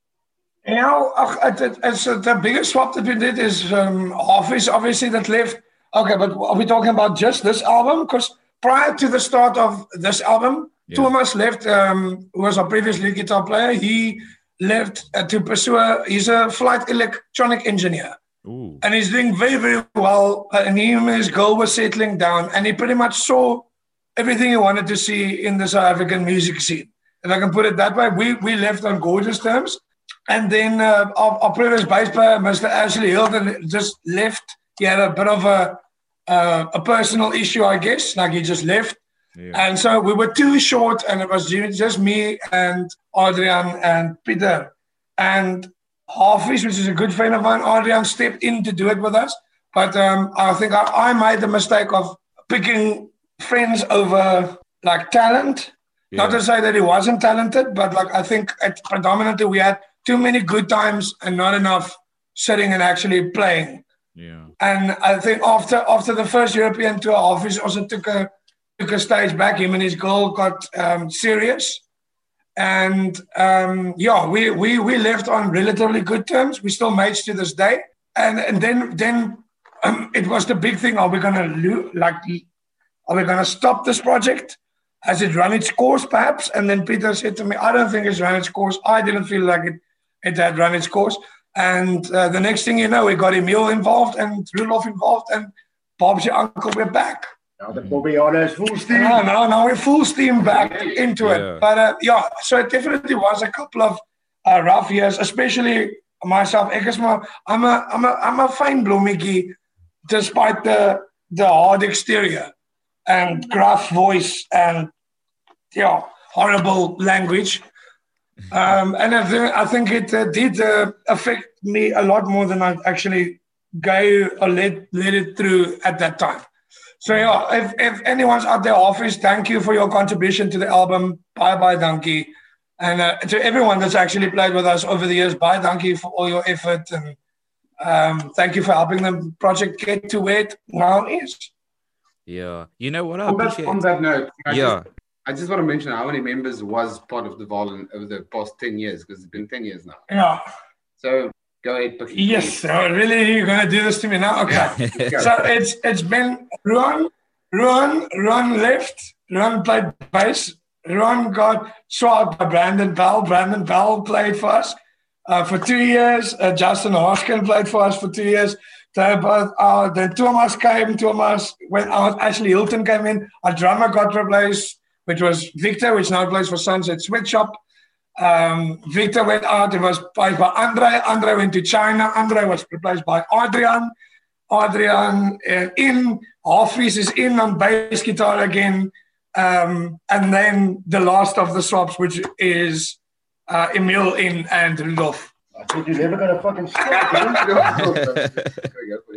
Ag, 0.65 1.37
it, 1.43 1.61
it, 1.61 1.79
it's 1.83 2.07
uh, 2.07 2.17
the 2.17 2.35
biggest 2.35 2.71
swap 2.71 2.95
that 2.95 3.05
we 3.05 3.15
did 3.15 3.37
is 3.37 3.71
um, 3.71 4.13
Office, 4.13 4.67
obviously, 4.67 5.09
that 5.09 5.29
left. 5.29 5.61
Okay, 5.93 6.17
but 6.17 6.31
are 6.31 6.55
we 6.55 6.65
talking 6.65 6.89
about 6.89 7.17
just 7.17 7.43
this 7.43 7.61
album? 7.61 8.05
Because 8.05 8.33
prior 8.61 8.95
to 8.95 9.07
the 9.09 9.19
start 9.19 9.57
of 9.57 9.85
this 9.93 10.21
album, 10.21 10.71
Yeah. 10.93 11.03
Thomas 11.03 11.35
left, 11.35 11.65
um, 11.67 12.29
was 12.33 12.57
our 12.57 12.67
previous 12.67 12.99
lead 12.99 13.15
guitar 13.15 13.43
player. 13.43 13.73
He 13.73 14.19
left 14.59 15.05
uh, 15.13 15.23
to 15.23 15.41
pursue, 15.41 15.77
a, 15.77 16.03
he's 16.07 16.27
a 16.27 16.49
flight 16.49 16.89
electronic 16.89 17.65
engineer. 17.65 18.15
Ooh. 18.45 18.77
and 18.83 18.93
he's 18.93 19.09
doing 19.09 19.37
very, 19.37 19.55
very 19.55 19.85
well. 19.95 20.47
Uh, 20.51 20.63
And 20.67 20.77
him 20.77 21.07
and 21.07 21.15
his 21.15 21.29
girl 21.29 21.55
were 21.57 21.67
settling 21.67 22.17
down, 22.17 22.49
and 22.53 22.65
he 22.65 22.73
pretty 22.73 22.93
much 22.93 23.15
saw 23.15 23.61
everything 24.17 24.49
he 24.49 24.57
wanted 24.57 24.85
to 24.87 24.97
see 24.97 25.45
in 25.45 25.57
the 25.57 25.67
South 25.67 25.85
African 25.93 26.25
music 26.25 26.59
scene. 26.59 26.89
If 27.23 27.31
I 27.31 27.39
can 27.39 27.51
put 27.51 27.65
it 27.65 27.77
that 27.77 27.95
way, 27.95 28.09
we 28.09 28.33
we 28.47 28.57
left 28.57 28.83
on 28.83 28.99
gorgeous 28.99 29.39
terms. 29.39 29.79
And 30.27 30.51
then 30.51 30.81
uh, 30.81 31.05
our, 31.15 31.33
our 31.43 31.53
previous 31.53 31.85
bass 31.85 32.09
player, 32.09 32.37
Mr. 32.37 32.65
Ashley 32.65 33.11
Hilton, 33.11 33.45
just 33.69 33.95
left. 34.05 34.43
He 34.77 34.83
had 34.85 34.99
a 34.99 35.11
bit 35.11 35.29
of 35.29 35.45
a 35.45 35.79
uh, 36.27 36.65
a 36.73 36.81
personal 36.81 37.31
issue, 37.31 37.63
I 37.63 37.77
guess. 37.77 38.17
Like 38.17 38.33
he 38.33 38.41
just 38.41 38.65
left. 38.65 38.97
Yeah. 39.35 39.67
And 39.67 39.79
so 39.79 39.99
we 39.99 40.13
were 40.13 40.31
too 40.31 40.59
short, 40.59 41.03
and 41.09 41.21
it 41.21 41.29
was 41.29 41.49
just 41.49 41.99
me 41.99 42.39
and 42.51 42.89
Adrian 43.17 43.67
and 43.81 44.23
Peter. 44.23 44.73
And 45.17 45.71
Hafiz, 46.09 46.63
which 46.65 46.77
is 46.77 46.87
a 46.87 46.93
good 46.93 47.13
friend 47.13 47.33
of 47.33 47.41
mine, 47.41 47.61
Adrian 47.61 48.05
stepped 48.05 48.43
in 48.43 48.63
to 48.63 48.71
do 48.71 48.89
it 48.89 48.99
with 48.99 49.15
us. 49.15 49.35
But 49.73 49.95
um, 49.95 50.31
I 50.37 50.53
think 50.53 50.73
I, 50.73 50.83
I 51.09 51.13
made 51.13 51.41
the 51.41 51.47
mistake 51.47 51.91
of 51.91 52.15
picking 52.47 53.09
friends 53.39 53.83
over 53.89 54.57
like 54.83 55.11
talent. 55.11 55.71
Not 56.11 56.29
to 56.29 56.43
say 56.43 56.61
that 56.61 56.75
he 56.75 56.81
wasn't 56.81 57.21
talented, 57.21 57.73
but 57.73 57.91
like 57.95 58.13
I 58.13 58.21
think 58.21 58.51
it, 58.61 58.79
predominantly 58.83 59.47
we 59.47 59.57
had 59.57 59.79
too 60.05 60.15
many 60.15 60.41
good 60.41 60.69
times 60.69 61.15
and 61.23 61.35
not 61.35 61.55
enough 61.55 61.97
sitting 62.35 62.71
and 62.71 62.83
actually 62.83 63.31
playing. 63.31 63.83
Yeah. 64.13 64.45
And 64.59 64.91
I 64.91 65.19
think 65.19 65.41
after 65.41 65.83
after 65.89 66.13
the 66.13 66.25
first 66.25 66.53
European 66.53 66.99
tour, 66.99 67.15
Office 67.15 67.57
also 67.57 67.87
took 67.87 68.05
a 68.05 68.29
took 68.79 68.91
a 68.91 68.99
stage 68.99 69.37
back. 69.37 69.57
Him 69.59 69.73
and 69.73 69.83
his 69.83 69.95
girl 69.95 70.29
got 70.29 70.67
um, 70.77 71.09
serious, 71.09 71.81
and 72.55 73.19
um, 73.35 73.93
yeah, 73.97 74.27
we, 74.27 74.51
we 74.51 74.79
we 74.79 74.97
left 74.97 75.27
on 75.27 75.51
relatively 75.51 76.01
good 76.01 76.27
terms. 76.27 76.61
We 76.61 76.69
still 76.69 76.91
mates 76.91 77.23
to 77.25 77.33
this 77.33 77.53
day. 77.53 77.81
And 78.15 78.39
and 78.39 78.61
then 78.61 78.95
then 78.95 79.37
um, 79.83 80.11
it 80.13 80.27
was 80.27 80.45
the 80.45 80.55
big 80.55 80.77
thing: 80.77 80.97
Are 80.97 81.09
we 81.09 81.19
gonna 81.19 81.47
lo- 81.57 81.91
like? 81.93 82.15
Are 83.07 83.17
we 83.17 83.23
gonna 83.23 83.45
stop 83.45 83.85
this 83.85 83.99
project? 83.99 84.57
Has 85.01 85.21
it 85.21 85.35
run 85.35 85.51
its 85.51 85.69
course, 85.69 86.05
perhaps? 86.05 86.49
And 86.49 86.69
then 86.69 86.85
Peter 86.85 87.13
said 87.13 87.35
to 87.37 87.43
me, 87.43 87.55
"I 87.55 87.71
don't 87.71 87.89
think 87.89 88.05
it's 88.05 88.21
run 88.21 88.35
its 88.35 88.49
course. 88.49 88.77
I 88.85 89.01
didn't 89.01 89.25
feel 89.25 89.41
like 89.41 89.65
it 89.65 89.75
it 90.23 90.37
had 90.37 90.57
run 90.57 90.75
its 90.75 90.87
course." 90.87 91.17
And 91.55 92.09
uh, 92.11 92.29
the 92.29 92.39
next 92.39 92.63
thing 92.63 92.79
you 92.79 92.87
know, 92.87 93.05
we 93.05 93.15
got 93.15 93.33
Emil 93.35 93.69
involved 93.69 94.17
and 94.17 94.47
Rudolph 94.57 94.87
involved, 94.87 95.27
and 95.31 95.47
Bob's 95.99 96.25
your 96.25 96.35
uncle. 96.35 96.71
We're 96.75 96.89
back. 96.89 97.25
Now 97.61 97.71
the 97.71 97.81
Bobbiana 97.81 98.45
is 98.47 98.53
full 98.53 98.75
steam. 98.77 99.03
No, 99.03 99.21
no, 99.21 99.47
no, 99.47 99.65
we're 99.65 99.75
full 99.75 100.05
steam 100.05 100.43
back 100.43 100.81
into 100.81 101.25
Yeah. 101.25 101.35
it. 101.35 101.61
But 101.61 101.77
uh, 101.77 101.93
yeah, 102.01 102.23
so 102.41 102.57
it 102.59 102.69
definitely 102.69 103.15
was 103.15 103.41
a 103.41 103.51
couple 103.51 103.81
of 103.81 103.99
uh, 104.45 104.61
rough 104.61 104.91
years, 104.91 105.17
especially 105.19 105.97
myself. 106.25 106.71
Ek 106.73 106.85
is 106.87 106.97
I'm 106.99 107.63
a, 107.63 107.87
I'm 107.93 108.05
a, 108.05 108.13
I'm 108.27 108.39
a 108.39 108.47
fine 108.49 108.83
blommetjie, 108.85 109.53
despite 110.07 110.63
the 110.63 111.01
the 111.31 111.47
hard 111.47 111.83
exterior 111.83 112.51
and 113.07 113.49
gruff 113.49 113.89
voice 113.89 114.45
and 114.53 114.89
yeah, 115.75 116.01
horrible 116.31 116.95
language. 116.97 117.61
Um, 118.51 118.95
and 118.99 119.15
I 119.15 119.23
think, 119.25 119.55
I 119.55 119.65
think 119.65 119.91
it 119.91 120.13
uh, 120.13 120.25
did 120.31 120.59
uh, 120.59 120.91
affect 121.07 121.45
me 121.63 121.91
a 121.91 122.01
lot 122.01 122.27
more 122.27 122.45
than 122.45 122.61
I 122.61 122.77
actually 122.85 123.39
gave 123.79 124.29
or 124.41 124.49
let, 124.49 124.87
let 124.91 125.13
it 125.13 125.37
through 125.37 125.77
at 125.83 125.97
that 125.99 126.19
time. 126.19 126.41
So 127.03 127.13
yeah, 127.17 127.53
if, 127.53 127.73
if 127.79 128.01
anyone's 128.05 128.45
at 128.45 128.63
their 128.63 128.75
office, 128.75 129.17
thank 129.17 129.49
you 129.49 129.59
for 129.59 129.73
your 129.73 129.89
contribution 129.89 130.49
to 130.51 130.57
the 130.57 130.67
album. 130.69 131.19
Bye 131.35 131.57
bye, 131.57 131.75
Donkey. 131.75 132.29
And 132.79 133.01
uh, 133.01 133.17
to 133.17 133.43
everyone 133.43 133.79
that's 133.79 133.93
actually 133.93 134.29
played 134.31 134.53
with 134.53 134.65
us 134.65 134.85
over 134.85 135.05
the 135.05 135.13
years, 135.13 135.35
bye, 135.35 135.61
Donkey, 135.61 135.95
for 135.95 136.11
all 136.11 136.29
your 136.29 136.43
effort. 136.49 136.89
And 136.91 137.17
um, 137.83 138.31
thank 138.37 138.55
you 138.55 138.63
for 138.63 138.71
helping 138.71 139.03
the 139.03 139.33
project 139.37 139.81
get 139.81 140.07
to 140.11 140.21
where 140.21 140.39
it 140.45 140.55
now 140.69 141.05
is. 141.07 141.37
Yeah. 142.25 142.67
You 142.77 142.89
know 142.91 143.03
what 143.03 143.19
I 143.19 143.25
On 143.25 143.35
that, 143.35 143.47
appreciate? 143.47 143.67
on 143.67 143.79
that 143.79 144.01
note, 144.01 144.29
I 144.45 144.51
Yeah. 144.53 144.83
just, 144.83 144.87
I 145.25 145.33
just 145.33 145.49
want 145.49 145.59
to 145.59 145.65
mention 145.67 145.91
how 145.91 146.05
many 146.05 146.21
members 146.21 146.63
was 146.63 146.99
part 147.01 147.25
of 147.27 147.37
the 147.37 147.43
De 147.43 147.49
Wallen 147.53 147.89
over 147.93 148.05
the 148.05 148.21
past 148.31 148.53
10 148.61 148.79
years, 148.79 149.03
because 149.03 149.21
it's 149.21 149.29
been 149.29 149.49
10 149.49 149.65
years 149.65 149.85
now. 149.85 149.95
Yeah. 150.09 150.39
So 150.95 151.31
go 151.63 151.77
ahead, 151.77 151.97
Paki. 151.97 152.13
Yes. 152.15 152.59
So 152.59 152.89
really, 152.89 153.35
you're 153.35 153.45
gonna 153.45 153.69
do 153.69 153.81
this 153.81 154.01
to 154.01 154.07
me 154.07 154.17
now? 154.17 154.43
Okay. 154.43 154.87
so 155.19 155.37
it's 155.43 155.75
it's 155.83 156.01
been 156.01 156.47
Ruan, 156.63 157.09
Ruan, 157.51 158.07
Ruan 158.15 158.57
left. 158.61 159.15
Ruan 159.29 159.63
played 159.63 159.93
bass. 160.11 160.55
Ruan 160.87 161.31
got 161.31 161.73
swapped 161.87 162.37
by 162.37 162.45
Brandon 162.45 162.93
Bell. 162.93 163.21
Brandon 163.21 163.63
Bell 163.63 164.01
played 164.01 164.37
for 164.37 164.47
us 164.47 164.75
uh, 165.27 165.43
for 165.43 165.57
two 165.57 165.79
years. 165.79 166.35
Uh, 166.39 166.53
Justin 166.53 166.93
Hoskin 166.93 167.45
played 167.45 167.67
for 167.67 167.83
us 167.83 167.99
for 167.99 168.09
two 168.09 168.23
years. 168.23 168.55
They 168.95 169.15
both 169.15 169.51
uh, 169.57 169.89
then 169.89 170.13
Thomas 170.13 170.55
came. 170.55 170.97
Thomas 170.97 171.55
when 171.69 171.89
out. 171.89 172.21
Ashley 172.21 172.49
Hilton 172.49 172.85
came 172.85 173.05
in. 173.05 173.29
Our 173.43 173.53
drummer 173.55 173.87
got 173.87 174.13
replaced, 174.13 174.79
which 175.05 175.21
was 175.21 175.49
Victor, 175.55 175.95
which 175.95 176.11
now 176.11 176.29
plays 176.29 176.49
for 176.49 176.57
Sunset 176.57 177.01
Sweatshop. 177.01 177.51
Um, 178.19 178.81
Victor 178.91 179.23
went 179.23 179.43
out. 179.43 179.73
It 179.73 179.81
was 179.81 179.99
played 180.13 180.37
by 180.37 180.49
Andre. 180.49 181.01
Andre 181.05 181.35
went 181.35 181.53
to 181.53 181.61
China. 181.61 182.11
Andre 182.15 182.45
was 182.45 182.65
replaced 182.71 183.05
by 183.05 183.23
Adrian. 183.33 183.91
Adrian 184.51 185.39
uh, 185.49 185.69
in. 185.77 186.19
Hafiz 186.45 186.97
is 186.97 187.09
in 187.11 187.39
on 187.39 187.57
bass 187.57 188.03
guitar 188.03 188.43
again. 188.43 188.91
Um, 189.35 189.99
and 190.09 190.31
then 190.33 190.83
the 190.85 190.99
last 190.99 191.37
of 191.39 191.53
the 191.55 191.63
swaps, 191.63 191.97
which 191.97 192.21
is 192.37 192.99
uh, 193.47 193.69
Emil 193.75 194.13
in 194.13 194.45
and 194.51 194.79
Rudolf. 194.79 195.33
I 195.59 195.63
thought 195.65 195.87
you're 195.87 195.97
never 195.97 196.17
gonna 196.17 196.41
fucking 196.41 196.67
stop. 196.67 197.13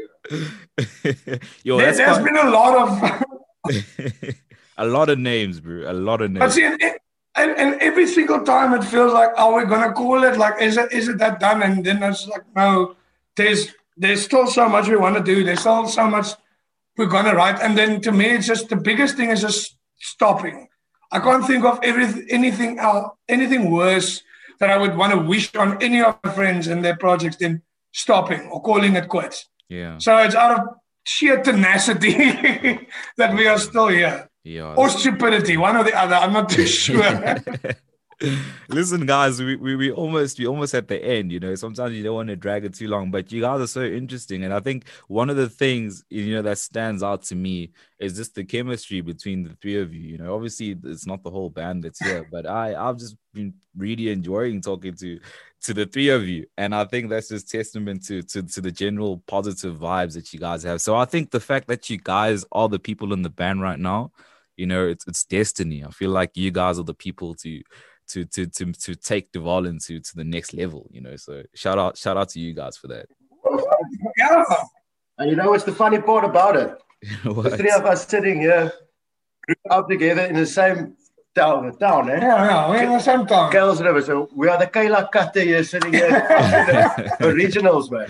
Yo, 1.65 1.79
there, 1.79 1.87
has 1.87 1.99
quite- 2.19 2.25
been 2.25 2.37
a 2.37 2.51
lot 2.51 2.77
of 2.77 3.23
a 4.79 4.87
lot 4.87 5.09
of 5.09 5.19
names, 5.19 5.61
bro. 5.61 5.91
A 5.91 5.93
lot 5.93 6.21
of 6.23 6.33
But 6.35 6.41
names. 6.41 6.55
see, 6.55 6.65
and, 6.65 6.81
and, 7.37 7.51
and 7.59 7.83
every 7.83 8.07
single 8.07 8.43
time 8.43 8.73
it 8.75 8.85
feels 8.85 9.13
like, 9.13 9.31
are 9.37 9.55
we 9.55 9.65
gonna 9.65 9.93
call 9.93 10.25
it? 10.25 10.37
Like, 10.37 10.61
is 10.61 10.77
it 10.77 10.93
is 10.93 11.09
it 11.09 11.19
that 11.19 11.41
done? 11.41 11.63
And 11.63 11.85
then 11.85 12.03
it's 12.03 12.27
like, 12.27 12.45
no, 12.55 12.97
there's 13.37 13.73
there's 13.97 14.25
still 14.25 14.47
so 14.47 14.69
much 14.69 14.89
we 14.89 14.97
want 14.97 15.17
to 15.17 15.23
do. 15.23 15.45
There's 15.45 15.61
still 15.61 15.87
so 15.89 16.07
much 16.07 16.29
we're 16.97 17.07
gonna 17.07 17.35
write. 17.35 17.61
And 17.61 17.77
then 17.77 18.01
to 18.03 18.13
me, 18.13 18.27
it's 18.27 18.47
just 18.47 18.69
the 18.69 18.77
biggest 18.77 19.17
thing 19.17 19.31
is 19.31 19.43
just 19.43 19.77
stopping. 19.99 20.69
I 21.13 21.21
can't 21.21 21.47
think 21.47 21.65
of 21.65 21.79
every, 21.83 22.27
anything 22.31 22.79
else, 22.79 23.13
anything 23.29 23.71
worse 23.71 24.23
that 24.59 24.71
I 24.71 24.77
would 24.77 24.97
want 24.97 25.13
to 25.13 25.19
wish 25.19 25.55
on 25.55 25.81
any 25.83 26.03
of 26.03 26.19
my 26.25 26.33
friends 26.33 26.67
and 26.67 26.85
their 26.85 26.97
projects 26.97 27.37
than 27.37 27.63
stopping 27.93 28.49
or 28.51 28.63
calling 28.63 28.97
it 28.97 29.09
quits. 29.09 29.49
Yeah. 29.69 29.99
So 29.99 30.17
it's 30.19 30.35
out 30.35 30.59
of 30.59 30.69
sheer 31.05 31.43
tenacity 31.43 32.89
that 33.17 33.35
we 33.35 33.47
are 33.47 33.59
still 33.59 33.89
here. 33.89 34.29
Yeah. 34.47 34.75
Or 34.77 34.89
stupidity, 34.89 35.57
one 35.57 35.77
or 35.77 35.83
the 35.83 35.99
other. 35.99 36.15
I'm 36.15 36.33
not 36.33 36.49
too 36.49 36.67
sure. 36.85 37.03
Listen, 38.69 39.05
guys, 39.05 39.43
we, 39.43 39.57
we 39.57 39.75
we 39.75 39.91
almost 39.91 40.39
we 40.39 40.47
almost 40.47 40.73
at 40.73 40.87
the 40.87 41.05
end. 41.05 41.33
You 41.33 41.41
know, 41.41 41.55
sometimes 41.57 41.97
you 41.97 42.05
don't 42.05 42.15
want 42.15 42.29
to 42.29 42.37
drag 42.37 42.65
it 42.65 42.73
too 42.73 42.87
long, 42.87 43.11
but 43.11 43.33
you 43.33 43.41
guys 43.41 43.61
are 43.61 43.67
so 43.67 43.83
interesting, 43.83 44.45
and 44.45 44.55
I 44.55 44.61
think 44.61 44.87
one 45.09 45.29
of 45.31 45.37
the 45.37 45.49
things 45.49 46.05
you 46.11 46.33
know 46.33 46.43
that 46.43 46.59
stands 46.59 47.03
out 47.03 47.25
to 47.25 47.35
me 47.35 47.73
is 47.99 48.17
just 48.17 48.37
the 48.37 48.45
chemistry 48.45 49.01
between 49.01 49.43
the 49.43 49.57
three 49.61 49.81
of 49.81 49.93
you. 49.93 50.01
You 50.01 50.19
know, 50.19 50.35
obviously 50.35 50.79
it's 50.85 51.07
not 51.07 51.25
the 51.25 51.31
whole 51.31 51.51
band 51.51 51.83
that's 51.83 51.99
here, 51.99 52.27
but 52.31 52.47
I 52.47 52.75
I've 52.75 52.99
just 52.99 53.17
been 53.35 53.53
really 53.77 54.11
enjoying 54.11 54.63
talking 54.63 54.95
to 54.95 55.19
to 55.63 55.75
the 55.75 55.87
three 55.87 56.09
of 56.09 56.27
you, 56.27 56.47
and 56.57 56.73
I 56.73 56.85
think 56.85 57.11
that's 57.11 57.29
just 57.29 57.51
testament 57.51 58.07
to 58.07 58.23
to 58.23 58.45
to 58.45 58.61
the 58.61 58.73
general 58.73 59.19
positive 59.27 59.77
vibes 59.77 60.15
that 60.15 60.33
you 60.33 60.39
guys 60.39 60.63
have. 60.63 60.81
So 60.81 60.95
I 60.95 61.05
think 61.05 61.33
the 61.33 61.41
fact 61.41 61.67
that 61.67 61.91
you 61.91 61.99
guys 61.99 62.45
are 62.53 62.69
the 62.69 62.79
people 62.79 63.13
in 63.13 63.23
the 63.23 63.29
band 63.29 63.61
right 63.61 63.79
now, 63.79 64.13
you 64.57 64.67
know, 64.67 64.87
it's 64.87 65.07
it's 65.07 65.25
destiny. 65.25 65.85
I 65.85 65.91
feel 65.91 66.11
like 66.11 66.31
you 66.35 66.51
guys 66.51 66.79
are 66.79 66.85
the 66.85 66.95
people 66.95 67.35
to 67.37 67.63
to 68.09 68.25
to 68.25 68.47
to 68.47 68.73
to 68.73 68.95
take 68.95 69.33
De 69.33 69.41
Wallen 69.41 69.75
into 69.75 70.01
to 70.01 70.17
the 70.17 70.25
next 70.25 70.55
level, 70.55 70.89
you 70.91 71.01
know. 71.01 71.17
So 71.17 71.43
shout 71.55 71.79
out 71.79 71.97
shout 71.97 72.17
out 72.17 72.31
to 72.31 72.41
you 72.41 72.55
guys 72.55 72.77
for 72.77 72.89
that. 72.89 73.07
yeah. 74.17 74.45
And 75.19 75.31
you 75.31 75.37
know 75.37 75.51
what's 75.51 75.65
the 75.65 75.73
funny 75.73 76.01
part 76.01 76.25
about 76.25 76.57
it? 76.57 76.79
The 77.25 77.57
three 77.57 77.71
of 77.71 77.85
us 77.85 78.07
sitting 78.07 78.41
here 78.41 78.73
grew 79.47 79.55
up 79.71 79.89
together 79.89 80.23
in 80.23 80.35
the 80.35 80.47
same 80.47 80.97
town, 81.37 81.67
the 81.67 81.73
town, 81.77 82.09
eh? 82.11 82.19
Yeah, 82.19 82.45
yeah, 82.47 82.71
we're 82.71 82.83
in 82.83 82.93
the 82.93 82.99
same 82.99 83.27
town. 83.27 83.53
Kuils 83.53 83.85
River. 83.85 84.03
So 84.03 84.29
we 84.35 84.49
are 84.49 84.59
the 84.59 84.67
Kaila 84.67 85.13
Kate 85.13 85.47
here 85.47 85.63
sitting 85.63 85.93
here. 85.93 86.09
the 86.09 87.29
originals, 87.29 87.91
man. 87.91 88.09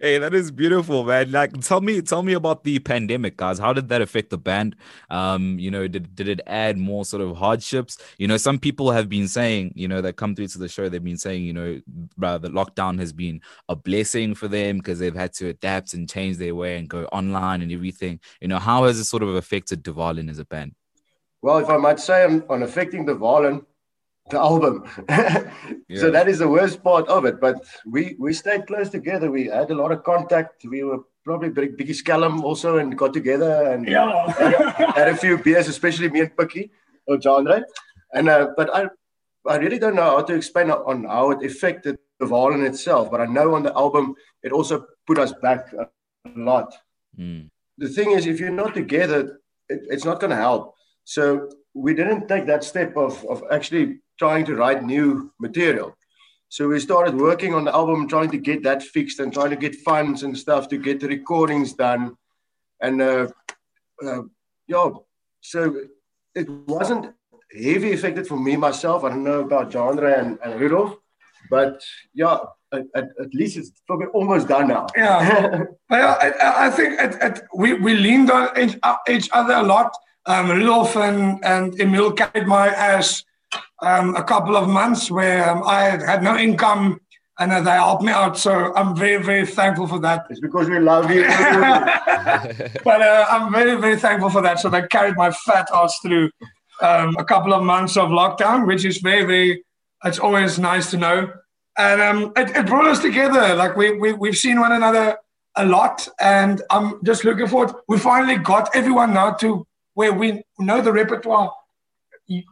hey, 0.00 0.18
that 0.18 0.34
is 0.34 0.50
beautiful, 0.50 1.04
man. 1.04 1.30
Like, 1.30 1.52
tell 1.60 1.80
me, 1.80 2.02
tell 2.02 2.22
me 2.22 2.32
about 2.32 2.64
the 2.64 2.78
pandemic, 2.80 3.36
guys. 3.36 3.58
How 3.58 3.72
did 3.72 3.88
that 3.88 4.02
affect 4.02 4.30
the 4.30 4.38
band? 4.38 4.74
Um, 5.10 5.58
you 5.58 5.70
know, 5.70 5.86
did 5.86 6.14
did 6.14 6.28
it 6.28 6.40
add 6.46 6.76
more 6.76 7.04
sort 7.04 7.22
of 7.22 7.36
hardships? 7.36 7.98
You 8.18 8.26
know, 8.26 8.36
some 8.36 8.58
people 8.58 8.90
have 8.90 9.08
been 9.08 9.28
saying, 9.28 9.72
you 9.76 9.86
know, 9.86 10.00
that 10.02 10.16
come 10.16 10.34
through 10.34 10.48
to 10.48 10.58
the 10.58 10.68
show, 10.68 10.88
they've 10.88 11.02
been 11.02 11.16
saying, 11.16 11.44
you 11.44 11.52
know, 11.52 11.80
rather 12.18 12.48
the 12.48 12.54
lockdown 12.54 12.98
has 12.98 13.12
been 13.12 13.40
a 13.68 13.76
blessing 13.76 14.34
for 14.34 14.48
them 14.48 14.78
because 14.78 14.98
they've 14.98 15.14
had 15.14 15.32
to 15.34 15.48
adapt 15.48 15.94
and 15.94 16.10
change 16.10 16.36
their 16.38 16.54
way 16.54 16.78
and 16.78 16.88
go 16.88 17.04
online 17.12 17.62
and 17.62 17.70
everything. 17.70 18.18
You 18.40 18.48
know, 18.48 18.58
how 18.58 18.84
has 18.84 18.98
it 18.98 19.04
sort 19.04 19.22
of 19.22 19.34
affected 19.36 19.84
De 19.84 19.92
Wallen 19.92 20.28
as 20.28 20.40
a 20.40 20.44
band? 20.44 20.74
Well, 21.46 21.58
if 21.58 21.70
I 21.70 21.76
might 21.76 22.00
say, 22.00 22.24
on, 22.24 22.42
on 22.50 22.64
affecting 22.64 23.06
the 23.06 23.14
De 23.14 23.20
Wallen, 23.20 23.64
the 24.30 24.38
album. 24.38 24.84
Yeah. 25.88 26.00
So 26.00 26.10
that 26.10 26.26
is 26.26 26.40
the 26.40 26.48
worst 26.48 26.82
part 26.82 27.06
of 27.06 27.24
it. 27.26 27.40
But 27.40 27.64
we 27.94 28.16
we 28.18 28.32
stayed 28.32 28.66
close 28.66 28.88
together. 28.90 29.30
We 29.30 29.44
had 29.46 29.70
a 29.70 29.78
lot 29.82 29.92
of 29.92 30.02
contact. 30.02 30.64
We 30.64 30.82
were 30.82 31.00
probably 31.24 31.50
big 31.50 31.76
Biggie 31.78 31.98
Scallum 32.02 32.42
also 32.42 32.78
and 32.78 32.98
got 32.98 33.12
together 33.12 33.52
and 33.72 33.86
Yeah. 33.86 34.10
had 35.00 35.08
a 35.08 35.16
few 35.16 35.38
beers, 35.38 35.68
especially 35.68 36.08
me 36.10 36.20
and 36.24 36.36
Picky 36.36 36.72
or 37.06 37.18
Jandre. 37.18 37.62
And 38.12 38.28
uh, 38.28 38.48
but 38.56 38.68
I 38.78 38.80
I 39.52 39.56
really 39.64 39.78
don't 39.78 39.94
know 39.94 40.10
how 40.16 40.22
to 40.22 40.34
explain 40.34 40.72
on 40.72 41.04
how 41.04 41.30
it 41.34 41.46
affected 41.50 41.94
the 42.18 42.26
De 42.26 42.32
Wallen 42.32 42.66
itself. 42.66 43.08
But 43.12 43.20
I 43.20 43.26
know 43.26 43.54
on 43.54 43.62
the 43.62 43.74
album 43.84 44.16
it 44.42 44.50
also 44.50 44.84
put 45.06 45.18
us 45.24 45.32
back 45.46 45.72
a 45.72 45.86
lot. 46.50 46.74
Mm. 47.16 47.48
The 47.78 47.90
thing 47.96 48.10
is, 48.10 48.26
if 48.26 48.40
you're 48.40 48.60
not 48.64 48.74
together, 48.74 49.38
it, 49.68 49.80
it's 49.94 50.04
not 50.10 50.18
going 50.18 50.34
to 50.36 50.42
help. 50.48 50.75
So 51.06 51.48
we 51.72 51.94
didn't 51.94 52.26
take 52.26 52.46
that 52.46 52.64
step 52.64 52.96
of 52.96 53.24
of 53.32 53.42
actually 53.50 54.00
trying 54.18 54.44
to 54.46 54.56
write 54.56 54.82
new 54.84 55.30
material. 55.38 55.96
So 56.48 56.68
we 56.68 56.80
started 56.80 57.14
working 57.14 57.54
on 57.54 57.64
the 57.64 57.74
album, 57.74 58.08
trying 58.08 58.30
to 58.30 58.38
get 58.38 58.62
that 58.64 58.82
fixed 58.82 59.20
and 59.20 59.32
trying 59.32 59.50
to 59.50 59.56
get 59.56 59.74
funds 59.76 60.22
and 60.24 60.36
stuff 60.36 60.68
to 60.68 60.78
get 60.78 61.00
the 61.00 61.08
recordings 61.08 61.74
done. 61.74 62.16
And 62.80 63.00
uh, 63.02 63.28
uh, 64.04 64.22
yeah, 64.66 64.90
so 65.40 65.60
it 66.34 66.48
wasn't 66.48 67.14
heavy 67.52 67.92
affected 67.92 68.26
for 68.26 68.38
me 68.38 68.56
myself. 68.56 69.04
I 69.04 69.10
don't 69.10 69.24
know 69.24 69.40
about 69.40 69.70
Jandre 69.70 70.18
and, 70.18 70.38
and 70.44 70.60
Rudolph, 70.60 70.96
but 71.50 71.82
yeah, 72.14 72.38
at, 72.72 72.84
at, 72.94 73.08
at 73.20 73.34
least 73.34 73.56
it's 73.56 73.70
probably 73.86 74.06
almost 74.08 74.48
done 74.48 74.68
now. 74.68 74.86
Yeah. 74.96 75.64
Well, 75.88 76.18
I, 76.20 76.66
I- 76.66 76.70
think 76.70 76.98
it, 77.00 77.16
it, 77.22 77.40
we, 77.54 77.74
we 77.74 77.94
leaned 77.94 78.28
on 78.28 78.44
each, 78.58 78.76
each 79.08 79.28
other 79.32 79.54
a 79.54 79.62
lot. 79.62 79.92
Um, 80.26 80.50
Rudolf 80.50 80.96
and, 80.96 81.44
and 81.44 81.80
Emil 81.80 82.12
carried 82.12 82.46
my 82.46 82.68
ass 82.68 83.24
um, 83.82 84.16
a 84.16 84.24
couple 84.24 84.56
of 84.56 84.68
months 84.68 85.10
where 85.10 85.48
um, 85.48 85.62
I 85.64 85.84
had, 85.84 86.22
no 86.22 86.36
income 86.36 87.00
and 87.38 87.52
uh, 87.52 87.60
they 87.60 87.70
helped 87.70 88.02
me 88.02 88.10
out. 88.12 88.36
So 88.36 88.74
I'm 88.74 88.96
very, 88.96 89.22
very 89.22 89.46
thankful 89.46 89.86
for 89.86 90.00
that. 90.00 90.26
It's 90.30 90.40
because 90.40 90.68
we 90.68 90.78
love 90.78 91.10
you. 91.10 91.22
but 92.84 93.02
uh, 93.02 93.26
I'm 93.30 93.52
very, 93.52 93.80
very 93.80 93.96
thankful 93.96 94.30
for 94.30 94.42
that. 94.42 94.58
So 94.58 94.68
they 94.68 94.86
carried 94.88 95.16
my 95.16 95.30
fat 95.30 95.68
ass 95.72 95.98
through 96.02 96.30
um, 96.80 97.16
a 97.18 97.24
couple 97.24 97.52
of 97.52 97.62
months 97.62 97.96
of 97.96 98.08
lockdown, 98.08 98.66
which 98.66 98.84
is 98.84 98.98
very, 98.98 99.24
very, 99.24 99.64
it's 100.04 100.18
always 100.18 100.58
nice 100.58 100.90
to 100.90 100.96
know. 100.96 101.32
And 101.78 102.00
um, 102.00 102.32
it, 102.36 102.56
it 102.56 102.66
brought 102.66 102.86
us 102.86 103.00
together. 103.00 103.54
Like 103.54 103.76
we, 103.76 103.98
we, 103.98 104.12
we've 104.14 104.36
seen 104.36 104.58
one 104.58 104.72
another 104.72 105.18
a 105.56 105.66
lot. 105.66 106.08
And 106.18 106.62
I'm 106.70 107.04
just 107.04 107.24
looking 107.24 107.46
forward. 107.46 107.74
We 107.86 107.98
finally 107.98 108.38
got 108.38 108.74
everyone 108.74 109.12
now 109.12 109.32
to 109.32 109.66
where 109.96 110.12
we 110.12 110.42
know 110.58 110.82
the 110.82 110.92
repertoire 110.92 111.50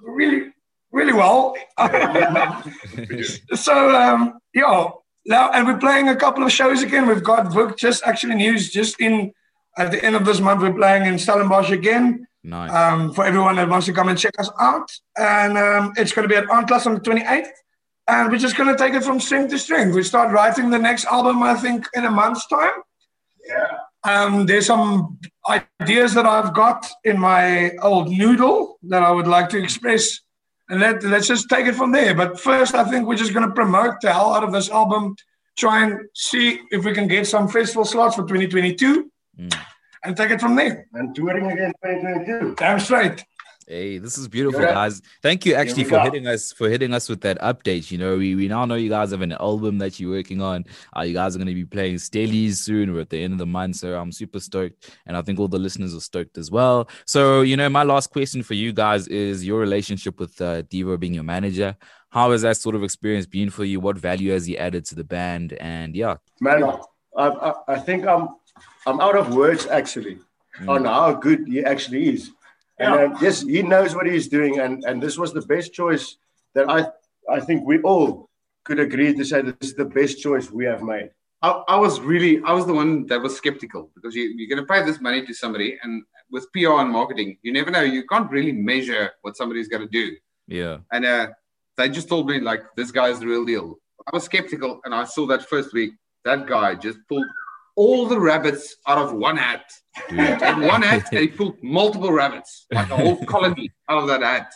really, 0.02 0.50
really 0.90 1.12
well. 1.12 1.54
so, 3.54 3.94
um, 3.94 4.38
yeah. 4.54 4.88
Now, 5.26 5.50
and 5.52 5.66
we're 5.66 5.78
playing 5.78 6.08
a 6.08 6.16
couple 6.16 6.42
of 6.42 6.50
shows 6.50 6.82
again. 6.82 7.06
We've 7.06 7.22
got 7.22 7.52
booked 7.52 7.78
just 7.78 8.02
actually 8.04 8.36
news 8.36 8.70
just 8.70 8.98
in 8.98 9.32
at 9.76 9.90
the 9.90 10.02
end 10.02 10.16
of 10.16 10.24
this 10.24 10.40
month. 10.40 10.62
We're 10.62 10.72
playing 10.72 11.06
in 11.06 11.18
Stellenbosch 11.18 11.70
again 11.70 12.26
Nice. 12.42 12.72
um, 12.72 13.12
for 13.12 13.26
everyone 13.26 13.56
that 13.56 13.68
wants 13.68 13.86
to 13.86 13.92
come 13.92 14.08
and 14.08 14.18
check 14.18 14.38
us 14.38 14.50
out. 14.58 14.90
And 15.18 15.58
um, 15.58 15.92
it's 15.96 16.12
going 16.12 16.26
to 16.26 16.32
be 16.32 16.36
at 16.36 16.44
Aandklas 16.46 16.86
on 16.86 16.94
the 16.94 17.00
28th. 17.00 17.48
And 18.08 18.30
we're 18.32 18.38
just 18.38 18.56
going 18.56 18.74
to 18.74 18.76
take 18.76 18.94
it 18.94 19.04
from 19.04 19.20
string 19.20 19.48
to 19.48 19.58
string. 19.58 19.92
We 19.92 20.02
start 20.02 20.32
writing 20.32 20.70
the 20.70 20.78
next 20.78 21.04
album, 21.06 21.42
I 21.42 21.54
think, 21.54 21.86
in 21.94 22.04
a 22.06 22.10
month's 22.10 22.46
time. 22.46 22.72
Yeah. 23.46 23.78
Um, 24.04 24.46
there's 24.46 24.66
some 24.66 25.18
ideas 25.48 26.14
that 26.14 26.26
I've 26.26 26.52
got 26.54 26.86
in 27.04 27.18
my 27.18 27.70
old 27.82 28.08
noodle 28.10 28.78
that 28.84 29.02
I 29.02 29.10
would 29.10 29.26
like 29.26 29.48
to 29.50 29.62
express. 29.62 30.20
And 30.68 30.80
let, 30.80 31.02
let's 31.04 31.26
just 31.28 31.48
take 31.50 31.66
it 31.66 31.74
from 31.74 31.92
there. 31.92 32.14
But 32.14 32.40
first, 32.40 32.74
I 32.74 32.84
think 32.84 33.06
we're 33.06 33.16
just 33.16 33.34
going 33.34 33.46
to 33.48 33.54
promote 33.54 34.00
the 34.00 34.12
hell 34.12 34.34
out 34.34 34.44
of 34.44 34.52
this 34.52 34.70
album, 34.70 35.14
try 35.58 35.84
and 35.84 36.00
see 36.14 36.60
if 36.70 36.84
we 36.84 36.92
can 36.94 37.06
get 37.06 37.26
some 37.26 37.48
festival 37.48 37.84
slots 37.84 38.16
for 38.16 38.22
2022 38.22 39.10
Mm. 39.36 39.52
and 40.04 40.16
take 40.16 40.30
it 40.30 40.40
from 40.40 40.54
there. 40.54 40.86
and 40.92 41.12
touring 41.12 41.50
again 41.50 41.72
2022. 41.84 42.54
Damn 42.56 42.78
straight. 42.78 43.24
Hey, 43.66 43.96
this 43.96 44.18
is 44.18 44.28
beautiful, 44.28 44.60
Yeah. 44.60 44.74
guys. 44.74 45.00
Thank 45.22 45.46
you 45.46 45.54
actually 45.54 45.84
for 45.84 45.96
go. 45.96 46.02
hitting 46.02 46.26
us 46.26 46.52
for 46.52 46.68
hitting 46.68 46.92
us 46.92 47.08
with 47.08 47.22
that 47.22 47.38
update. 47.40 47.90
You 47.90 47.96
know, 47.96 48.16
we, 48.18 48.34
we 48.34 48.46
now 48.46 48.66
know 48.66 48.74
you 48.74 48.90
guys 48.90 49.10
have 49.12 49.22
an 49.22 49.32
album 49.32 49.78
that 49.78 49.98
you're 49.98 50.10
working 50.10 50.42
on. 50.42 50.66
Uh, 50.94 51.00
you 51.02 51.14
guys 51.14 51.34
are 51.34 51.38
going 51.38 51.48
to 51.48 51.54
be 51.54 51.64
playing 51.64 51.94
Stellies 51.96 52.56
soon. 52.56 52.92
We're 52.92 53.00
at 53.00 53.08
the 53.10 53.22
end 53.22 53.32
of 53.32 53.38
the 53.38 53.46
month, 53.46 53.76
so 53.76 53.98
I'm 53.98 54.12
super 54.12 54.38
stoked, 54.38 54.90
and 55.06 55.16
I 55.16 55.22
think 55.22 55.38
all 55.40 55.48
the 55.48 55.58
listeners 55.58 55.94
are 55.94 56.00
stoked 56.00 56.36
as 56.36 56.50
well. 56.50 56.88
So, 57.06 57.40
you 57.40 57.56
know, 57.56 57.68
my 57.70 57.84
last 57.84 58.10
question 58.10 58.42
for 58.42 58.52
you 58.54 58.72
guys 58.74 59.08
is 59.08 59.46
your 59.46 59.60
relationship 59.60 60.20
with 60.20 60.38
uh, 60.42 60.62
Devo 60.64 61.00
being 61.00 61.14
your 61.14 61.24
manager. 61.24 61.74
How 62.10 62.32
has 62.32 62.42
that 62.42 62.58
sort 62.58 62.74
of 62.76 62.82
experience 62.84 63.24
been 63.26 63.48
for 63.50 63.64
you? 63.64 63.80
What 63.80 63.96
value 63.96 64.32
has 64.32 64.44
he 64.46 64.58
added 64.58 64.84
to 64.86 64.94
the 64.94 65.04
band? 65.04 65.54
And 65.54 65.96
yeah, 65.96 66.16
Man, 66.40 66.64
I, 67.16 67.28
I, 67.28 67.52
I 67.68 67.78
think 67.78 68.06
I'm 68.06 68.28
I'm 68.86 69.00
out 69.00 69.16
of 69.16 69.34
words 69.34 69.66
actually 69.66 70.18
on 70.68 70.84
how 70.84 71.14
good 71.14 71.48
he 71.48 71.64
actually 71.64 72.10
is. 72.10 72.30
And 72.78 72.94
uh, 72.94 73.18
yes, 73.20 73.42
he 73.42 73.62
knows 73.62 73.94
what 73.94 74.06
he's 74.06 74.28
doing, 74.28 74.58
and 74.58 74.84
and 74.84 75.02
this 75.02 75.16
was 75.16 75.32
the 75.32 75.42
best 75.42 75.72
choice 75.72 76.16
that 76.54 76.68
I 76.68 76.86
I 77.30 77.40
think 77.40 77.66
we 77.66 77.80
all 77.82 78.28
could 78.64 78.80
agree 78.80 79.14
to 79.14 79.24
say 79.24 79.42
this 79.42 79.54
is 79.60 79.74
the 79.74 79.84
best 79.84 80.20
choice 80.20 80.50
we 80.50 80.64
have 80.64 80.82
made. 80.82 81.10
I, 81.42 81.50
I 81.68 81.76
was 81.76 82.00
really, 82.00 82.42
I 82.42 82.52
was 82.52 82.66
the 82.66 82.72
one 82.72 83.06
that 83.06 83.20
was 83.20 83.36
skeptical 83.36 83.90
because 83.94 84.14
you, 84.14 84.32
you're 84.34 84.48
going 84.48 84.66
to 84.66 84.72
pay 84.72 84.82
this 84.82 85.00
money 85.00 85.24
to 85.26 85.34
somebody, 85.34 85.78
and 85.82 86.02
with 86.30 86.50
PR 86.52 86.80
and 86.80 86.90
marketing, 86.90 87.36
you 87.42 87.52
never 87.52 87.70
know. 87.70 87.82
You 87.82 88.06
can't 88.06 88.30
really 88.30 88.52
measure 88.52 89.10
what 89.20 89.36
somebody's 89.36 89.68
going 89.68 89.82
to 89.82 89.88
do. 89.88 90.16
yeah, 90.48 90.78
And 90.90 91.04
uh, 91.04 91.28
they 91.76 91.90
just 91.90 92.08
told 92.08 92.28
me 92.28 92.40
like, 92.40 92.62
this 92.76 92.90
guy's 92.90 93.20
the 93.20 93.26
real 93.26 93.44
deal. 93.44 93.78
I 94.06 94.16
was 94.16 94.24
skeptical, 94.24 94.80
and 94.84 94.94
I 94.94 95.04
saw 95.04 95.26
that 95.26 95.46
first 95.46 95.74
week. 95.74 95.92
That 96.24 96.46
guy 96.46 96.74
just 96.74 96.98
pulled 97.08 97.26
all 97.76 98.06
the 98.06 98.18
rabbits 98.20 98.76
out 98.86 98.98
of 98.98 99.12
one 99.14 99.36
hat. 99.36 99.64
And 100.10 100.62
one 100.62 100.82
hat, 100.82 101.08
they 101.10 101.22
he 101.22 101.28
pulled 101.28 101.62
multiple 101.62 102.12
rabbits, 102.12 102.66
like 102.72 102.90
a 102.90 102.96
whole 102.96 103.24
colony 103.26 103.70
out 103.88 103.98
of 104.02 104.08
that 104.08 104.22
hat. 104.22 104.52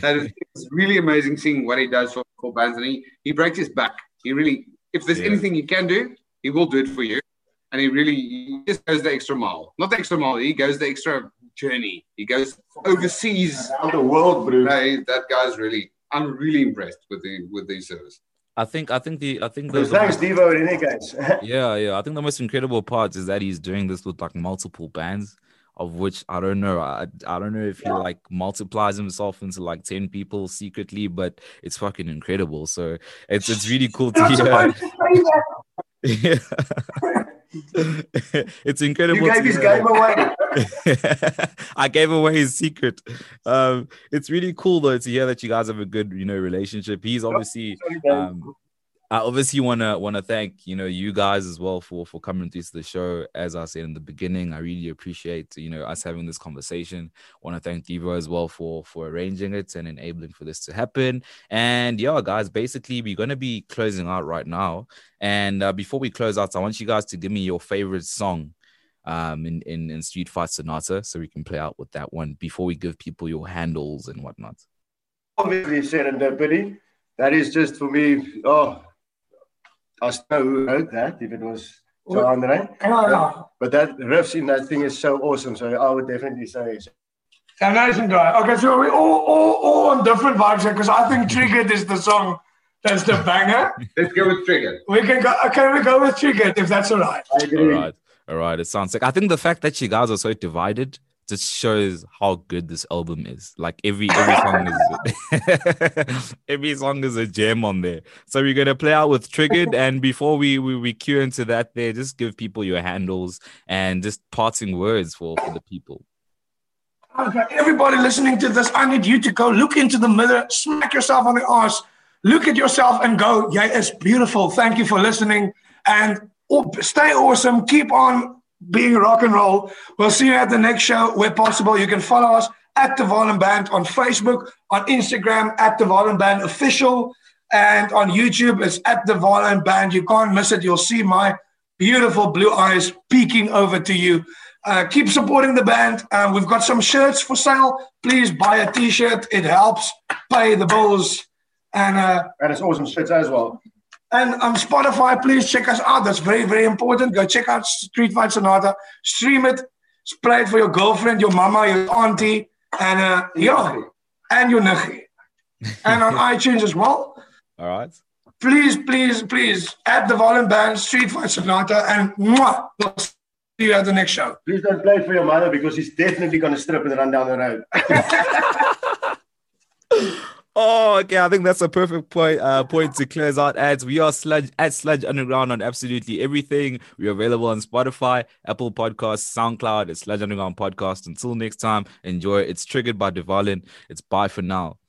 That 0.00 0.16
is 0.16 0.32
it's 0.54 0.68
really 0.70 0.98
amazing 0.98 1.36
seeing 1.36 1.66
what 1.66 1.78
he 1.78 1.86
does 1.86 2.12
for, 2.12 2.22
for 2.40 2.52
bands, 2.52 2.76
and 2.76 2.86
he, 2.86 3.04
he 3.24 3.32
breaks 3.32 3.58
his 3.58 3.68
back. 3.70 3.92
He 4.24 4.32
really, 4.32 4.66
if 4.92 5.04
there's 5.04 5.18
Yeah. 5.20 5.26
anything 5.26 5.54
he 5.54 5.62
can 5.62 5.86
do, 5.86 6.14
he 6.42 6.50
will 6.50 6.66
do 6.66 6.78
it 6.78 6.88
for 6.88 7.02
you. 7.02 7.20
And 7.72 7.80
he 7.80 7.88
really 7.88 8.14
he 8.14 8.62
just 8.66 8.84
goes 8.84 9.02
the 9.02 9.12
extra 9.12 9.34
mile. 9.34 9.74
Not 9.78 9.90
the 9.90 9.96
extra 9.98 10.18
mile, 10.18 10.36
he 10.36 10.52
goes 10.52 10.78
the 10.78 10.86
extra 10.88 11.30
journey. 11.56 12.06
He 12.16 12.24
goes 12.26 12.58
overseas. 12.84 13.70
Around 13.70 13.92
the 13.92 14.00
world, 14.00 14.46
bro. 14.46 14.58
No, 14.64 14.96
that 15.06 15.22
guy's 15.30 15.58
really, 15.58 15.90
I'm 16.12 16.36
really 16.36 16.62
impressed 16.62 16.98
with 17.10 17.22
the 17.22 17.46
with 17.50 17.68
the 17.68 17.80
service. 17.80 18.20
I 18.56 18.64
think 18.66 18.90
I 18.90 18.98
think 18.98 19.20
the 19.20 19.42
I 19.42 19.48
think 19.48 19.72
the, 19.72 19.84
thanks, 19.86 20.16
Devo, 20.16 20.54
in 20.54 20.68
any 20.68 20.78
case. 20.78 21.14
Yeah, 21.42 21.74
yeah. 21.76 21.98
I 21.98 22.02
think 22.02 22.14
the 22.14 22.22
most 22.22 22.38
incredible 22.38 22.82
part 22.82 23.16
is 23.16 23.26
that 23.26 23.40
he's 23.40 23.58
doing 23.58 23.86
this 23.86 24.04
with 24.04 24.20
like 24.20 24.34
multiple 24.34 24.88
bands, 24.88 25.36
of 25.76 25.94
which 25.94 26.24
I 26.28 26.40
don't 26.40 26.60
know. 26.60 26.80
I, 26.80 27.06
I 27.26 27.38
don't 27.38 27.52
know 27.52 27.64
if 27.64 27.80
he 27.80 27.90
like 27.90 28.18
multiplies 28.30 28.96
himself 28.96 29.42
into 29.42 29.62
like 29.62 29.84
10 29.84 30.08
people 30.08 30.48
secretly, 30.48 31.06
but 31.06 31.40
it's 31.62 31.78
fucking 31.78 32.08
incredible. 32.08 32.66
So 32.66 32.98
it's 33.28 33.48
it's 33.48 33.68
really 33.68 33.88
cool 33.88 34.12
to 34.12 34.28
hear. 34.28 34.74
Yeah. 36.04 36.38
it's 38.64 38.82
incredible. 38.82 39.26
you 39.26 39.32
gave 39.32 39.44
his 39.44 39.58
game 39.58 39.86
away. 39.86 40.14
I 41.76 41.88
gave 41.88 42.10
away 42.10 42.34
his 42.34 42.56
secret. 42.56 43.00
Um, 43.46 43.88
it's 44.10 44.30
really 44.30 44.52
cool 44.52 44.80
though 44.80 44.98
to 44.98 45.10
hear 45.10 45.26
that 45.26 45.42
you 45.42 45.48
guys 45.48 45.68
have 45.68 45.78
a 45.78 45.86
good, 45.86 46.12
you 46.12 46.24
know, 46.24 46.36
relationship. 46.36 47.04
He's 47.04 47.24
obviously 47.24 47.78
um, 48.10 48.54
I 49.12 49.18
obviously 49.18 49.60
wanna 49.60 49.98
wanna 49.98 50.22
thank 50.22 50.66
you 50.66 50.74
know 50.74 50.86
you 50.86 51.12
guys 51.12 51.44
as 51.44 51.60
well 51.60 51.82
for 51.82 52.06
for 52.06 52.18
coming 52.18 52.50
through 52.50 52.62
to 52.62 52.72
the 52.72 52.82
show. 52.82 53.26
As 53.34 53.54
I 53.54 53.66
said 53.66 53.84
in 53.84 53.92
the 53.92 54.00
beginning, 54.00 54.54
I 54.54 54.58
really 54.60 54.88
appreciate 54.88 55.54
you 55.54 55.68
know 55.68 55.82
us 55.82 56.02
having 56.02 56.24
this 56.24 56.38
conversation. 56.38 57.10
Want 57.42 57.54
to 57.54 57.60
thank 57.60 57.84
Devo 57.84 58.16
as 58.16 58.26
well 58.26 58.48
for 58.48 58.82
for 58.86 59.08
arranging 59.08 59.52
it 59.52 59.74
and 59.74 59.86
enabling 59.86 60.32
for 60.32 60.46
this 60.46 60.60
to 60.60 60.72
happen. 60.72 61.22
And 61.50 62.00
yeah, 62.00 62.22
guys, 62.24 62.48
basically 62.48 63.02
we're 63.02 63.14
gonna 63.14 63.36
be 63.36 63.66
closing 63.68 64.08
out 64.08 64.24
right 64.24 64.46
now. 64.46 64.86
And 65.20 65.62
uh, 65.62 65.74
before 65.74 66.00
we 66.00 66.08
close 66.08 66.38
out, 66.38 66.56
I 66.56 66.60
want 66.60 66.80
you 66.80 66.86
guys 66.86 67.04
to 67.06 67.18
give 67.18 67.32
me 67.32 67.40
your 67.40 67.60
favorite 67.60 68.06
song 68.06 68.54
um 69.04 69.44
in, 69.44 69.60
in 69.62 69.90
in 69.90 70.00
Street 70.00 70.30
Fight 70.30 70.48
Sonata, 70.48 71.04
so 71.04 71.18
we 71.18 71.28
can 71.28 71.44
play 71.44 71.58
out 71.58 71.78
with 71.78 71.90
that 71.90 72.14
one 72.14 72.32
before 72.40 72.64
we 72.64 72.76
give 72.76 72.96
people 72.96 73.28
your 73.28 73.46
handles 73.46 74.08
and 74.08 74.22
whatnot. 74.22 74.56
Obviously, 75.36 75.80
serendipity. 75.80 76.78
That 77.18 77.34
is 77.34 77.52
just 77.52 77.76
for 77.76 77.90
me. 77.90 78.40
Oh, 78.46 78.82
I 80.02 80.10
don't 80.10 80.30
know 80.30 80.42
who 80.50 80.66
wrote 80.66 80.90
that. 80.92 81.12
If 81.20 81.32
it 81.32 81.40
was 81.40 81.60
Jandre, 82.08 82.68
Yeah, 82.80 83.32
but 83.60 83.70
that 83.72 83.90
riffs 83.98 84.34
in 84.34 84.46
that 84.46 84.66
thing 84.68 84.82
is 84.82 84.98
so 84.98 85.18
awesome. 85.20 85.54
So 85.56 85.66
I 85.86 85.90
would 85.94 86.08
definitely 86.08 86.46
say 86.46 86.64
it's 86.76 86.88
Amazing 87.60 88.08
guy. 88.08 88.40
Okay, 88.42 88.56
so 88.56 88.78
we 88.80 88.88
all 88.88 89.18
all, 89.32 89.52
all 89.66 89.90
on 89.90 90.02
different 90.04 90.36
vibes 90.36 90.62
here 90.62 90.72
because 90.72 90.88
I 90.88 91.08
think 91.08 91.30
Triggered 91.30 91.70
is 91.70 91.86
the 91.86 91.96
song 91.96 92.38
that's 92.82 93.04
the 93.04 93.12
banger. 93.24 93.72
Let's 93.96 94.12
go 94.12 94.26
with 94.26 94.44
Trigger. 94.44 94.80
We 94.88 95.02
can 95.02 95.22
go. 95.22 95.32
Okay, 95.46 95.72
we 95.72 95.80
go 95.82 96.00
with 96.00 96.16
Triggered 96.16 96.58
if 96.58 96.66
that's 96.68 96.90
all 96.90 96.98
right. 96.98 97.24
I 97.32 97.36
All 97.36 97.44
agree. 97.44 97.74
right, 97.74 97.94
all 98.28 98.36
right. 98.36 98.58
It 98.58 98.66
sounds 98.66 98.92
like 98.94 99.04
I 99.04 99.12
think 99.12 99.28
the 99.28 99.38
fact 99.38 99.62
that 99.62 99.80
you 99.80 99.86
guys 99.88 100.10
are 100.10 100.16
so 100.16 100.32
divided 100.32 100.98
just 101.32 101.50
shows 101.50 102.04
how 102.20 102.34
good 102.48 102.68
this 102.68 102.84
album 102.90 103.24
is. 103.26 103.54
Like 103.56 103.80
every 103.84 104.08
every 104.10 104.36
song 104.36 104.68
is 104.68 106.34
every 106.48 106.74
song 106.74 107.02
is 107.04 107.16
a 107.16 107.26
gem 107.26 107.64
on 107.64 107.80
there. 107.80 108.02
So 108.26 108.42
we're 108.42 108.52
gonna 108.52 108.74
play 108.74 108.92
out 108.92 109.08
with 109.08 109.30
Triggered, 109.30 109.74
and 109.84 110.02
before 110.02 110.36
we 110.36 110.58
we, 110.58 110.76
we 110.76 110.92
cue 110.92 111.20
into 111.20 111.46
that, 111.46 111.74
there, 111.74 111.94
just 111.94 112.18
give 112.18 112.36
people 112.36 112.62
your 112.64 112.82
handles 112.82 113.40
and 113.66 114.02
just 114.02 114.20
parting 114.30 114.78
words 114.78 115.14
for 115.14 115.36
for 115.42 115.54
the 115.54 115.62
people. 115.62 116.04
Okay, 117.18 117.44
everybody 117.50 117.96
listening 117.96 118.38
to 118.38 118.50
this, 118.50 118.70
I 118.74 118.84
need 118.84 119.06
you 119.06 119.18
to 119.20 119.32
go 119.32 119.48
look 119.48 119.76
into 119.78 119.96
the 119.96 120.08
mirror, 120.08 120.46
smack 120.50 120.92
yourself 120.92 121.26
on 121.26 121.36
the 121.36 121.46
ass, 121.48 121.82
look 122.24 122.46
at 122.46 122.56
yourself, 122.56 123.00
and 123.02 123.18
go, 123.18 123.50
"Yeah, 123.52 123.78
it's 123.78 123.90
beautiful." 123.90 124.50
Thank 124.50 124.76
you 124.76 124.84
for 124.84 125.00
listening, 125.00 125.52
and 125.86 126.20
stay 126.82 127.12
awesome. 127.14 127.64
Keep 127.64 127.90
on 127.90 128.41
being 128.70 128.94
rock 128.94 129.22
and 129.22 129.32
roll. 129.32 129.70
We'll 129.98 130.10
see 130.10 130.26
you 130.26 130.34
at 130.34 130.50
the 130.50 130.58
next 130.58 130.82
show 130.82 131.16
where 131.16 131.30
possible. 131.30 131.78
You 131.78 131.86
can 131.86 132.00
follow 132.00 132.36
us 132.36 132.48
at 132.76 132.96
the 132.96 133.04
De 133.04 133.10
Wallen 133.10 133.38
Band 133.38 133.68
on 133.70 133.84
Facebook, 133.84 134.50
on 134.70 134.84
Instagram 134.86 135.54
at 135.58 135.78
the 135.78 135.84
De 135.84 135.90
Wallen 135.90 136.16
Band 136.16 136.42
official, 136.42 137.14
and 137.52 137.92
on 137.92 138.10
YouTube 138.10 138.64
it's 138.64 138.80
at 138.86 139.04
the 139.06 139.14
De 139.14 139.20
Wallen 139.20 139.62
Band. 139.62 139.92
You 139.92 140.04
can't 140.04 140.34
miss 140.34 140.52
it. 140.52 140.62
You'll 140.62 140.76
see 140.76 141.02
my 141.02 141.36
beautiful 141.78 142.28
blue 142.28 142.52
eyes 142.52 142.92
peeking 143.10 143.50
over 143.50 143.80
to 143.80 143.94
you. 143.94 144.24
Uh, 144.64 144.84
keep 144.86 145.08
supporting 145.08 145.54
the 145.56 145.64
band. 145.64 146.04
Uh, 146.12 146.30
we've 146.32 146.46
got 146.46 146.62
some 146.62 146.80
shirts 146.80 147.20
for 147.20 147.34
sale. 147.34 147.76
Please 148.02 148.30
buy 148.30 148.58
a 148.58 148.70
T-shirt. 148.70 149.26
It 149.32 149.44
helps 149.44 149.90
pay 150.32 150.54
the 150.54 150.66
bills. 150.66 151.26
And 151.74 151.96
uh, 151.96 152.28
And 152.38 152.52
it's 152.52 152.60
awesome 152.60 152.86
shit 152.86 153.10
as 153.10 153.28
well. 153.28 153.60
And 154.12 154.34
on 154.42 154.54
Spotify, 154.56 155.20
please 155.20 155.50
check 155.50 155.68
us 155.68 155.80
out. 155.80 156.04
That's 156.04 156.18
very 156.18 156.44
very 156.44 156.64
important. 156.64 157.14
Go 157.14 157.26
check 157.26 157.48
out 157.48 157.66
Street 157.66 158.12
Fight 158.12 158.32
Sonata. 158.32 158.76
Stream 159.02 159.46
it. 159.46 159.62
Play 160.22 160.42
it 160.42 160.48
for 160.48 160.58
your 160.58 160.68
girlfriend, 160.68 161.20
your 161.20 161.30
mama, 161.30 161.66
your 161.66 161.96
auntie, 161.96 162.50
and 162.78 163.00
uh, 163.00 163.28
yeah, 163.36 163.80
and 164.30 164.50
your 164.50 164.60
nuggie. 164.60 165.02
and 165.84 166.02
on 166.02 166.14
iTunes 166.34 166.62
as 166.62 166.74
well. 166.74 167.14
All 167.58 167.68
right. 167.68 167.90
Please, 168.40 168.76
please, 168.76 169.22
please 169.22 169.76
add 169.86 170.08
the 170.08 170.16
De 170.16 170.20
Wallen 170.20 170.48
band 170.48 170.78
Street 170.78 171.10
Fight 171.10 171.30
Sonata, 171.30 171.84
and 171.88 172.12
mwah, 172.16 172.68
we'll 172.78 172.94
see 172.98 173.14
you 173.58 173.72
at 173.72 173.84
the 173.84 173.92
next 173.92 174.10
show. 174.10 174.36
Please 174.44 174.62
don't 174.62 174.82
play 174.82 174.96
it 174.96 175.06
for 175.06 175.14
your 175.14 175.24
mother 175.24 175.48
because 175.48 175.76
she's 175.76 175.94
definitely 175.94 176.40
going 176.40 176.52
to 176.52 176.58
strip 176.58 176.84
and 176.84 176.96
run 176.96 177.12
down 177.12 177.28
the 177.28 177.38
road. 177.38 177.62
Oh, 180.54 180.98
okay. 180.98 181.18
I 181.18 181.28
think 181.30 181.44
that's 181.44 181.62
a 181.62 181.68
perfect 181.68 182.10
point. 182.10 182.38
Uh, 182.40 182.62
point 182.64 182.94
to 182.96 183.06
close 183.06 183.38
out 183.38 183.56
ads. 183.56 183.86
We 183.86 183.98
are 184.00 184.12
Sludge 184.12 184.50
at 184.58 184.74
Sludge 184.74 185.02
Underground 185.04 185.50
on 185.50 185.62
absolutely 185.62 186.20
everything. 186.20 186.80
We're 186.98 187.12
available 187.12 187.46
on 187.46 187.60
Spotify, 187.60 188.24
Apple 188.46 188.70
Podcasts, 188.70 189.32
SoundCloud. 189.34 189.88
It's 189.88 190.00
Sludge 190.00 190.20
Underground 190.20 190.58
Podcast. 190.58 191.06
Until 191.06 191.34
next 191.34 191.56
time, 191.56 191.86
enjoy. 192.04 192.40
It's 192.40 192.66
triggered 192.66 192.98
by 192.98 193.10
De 193.10 193.22
Wallen. 193.22 193.62
It's 193.88 194.02
bye 194.02 194.28
for 194.28 194.42
now. 194.42 194.81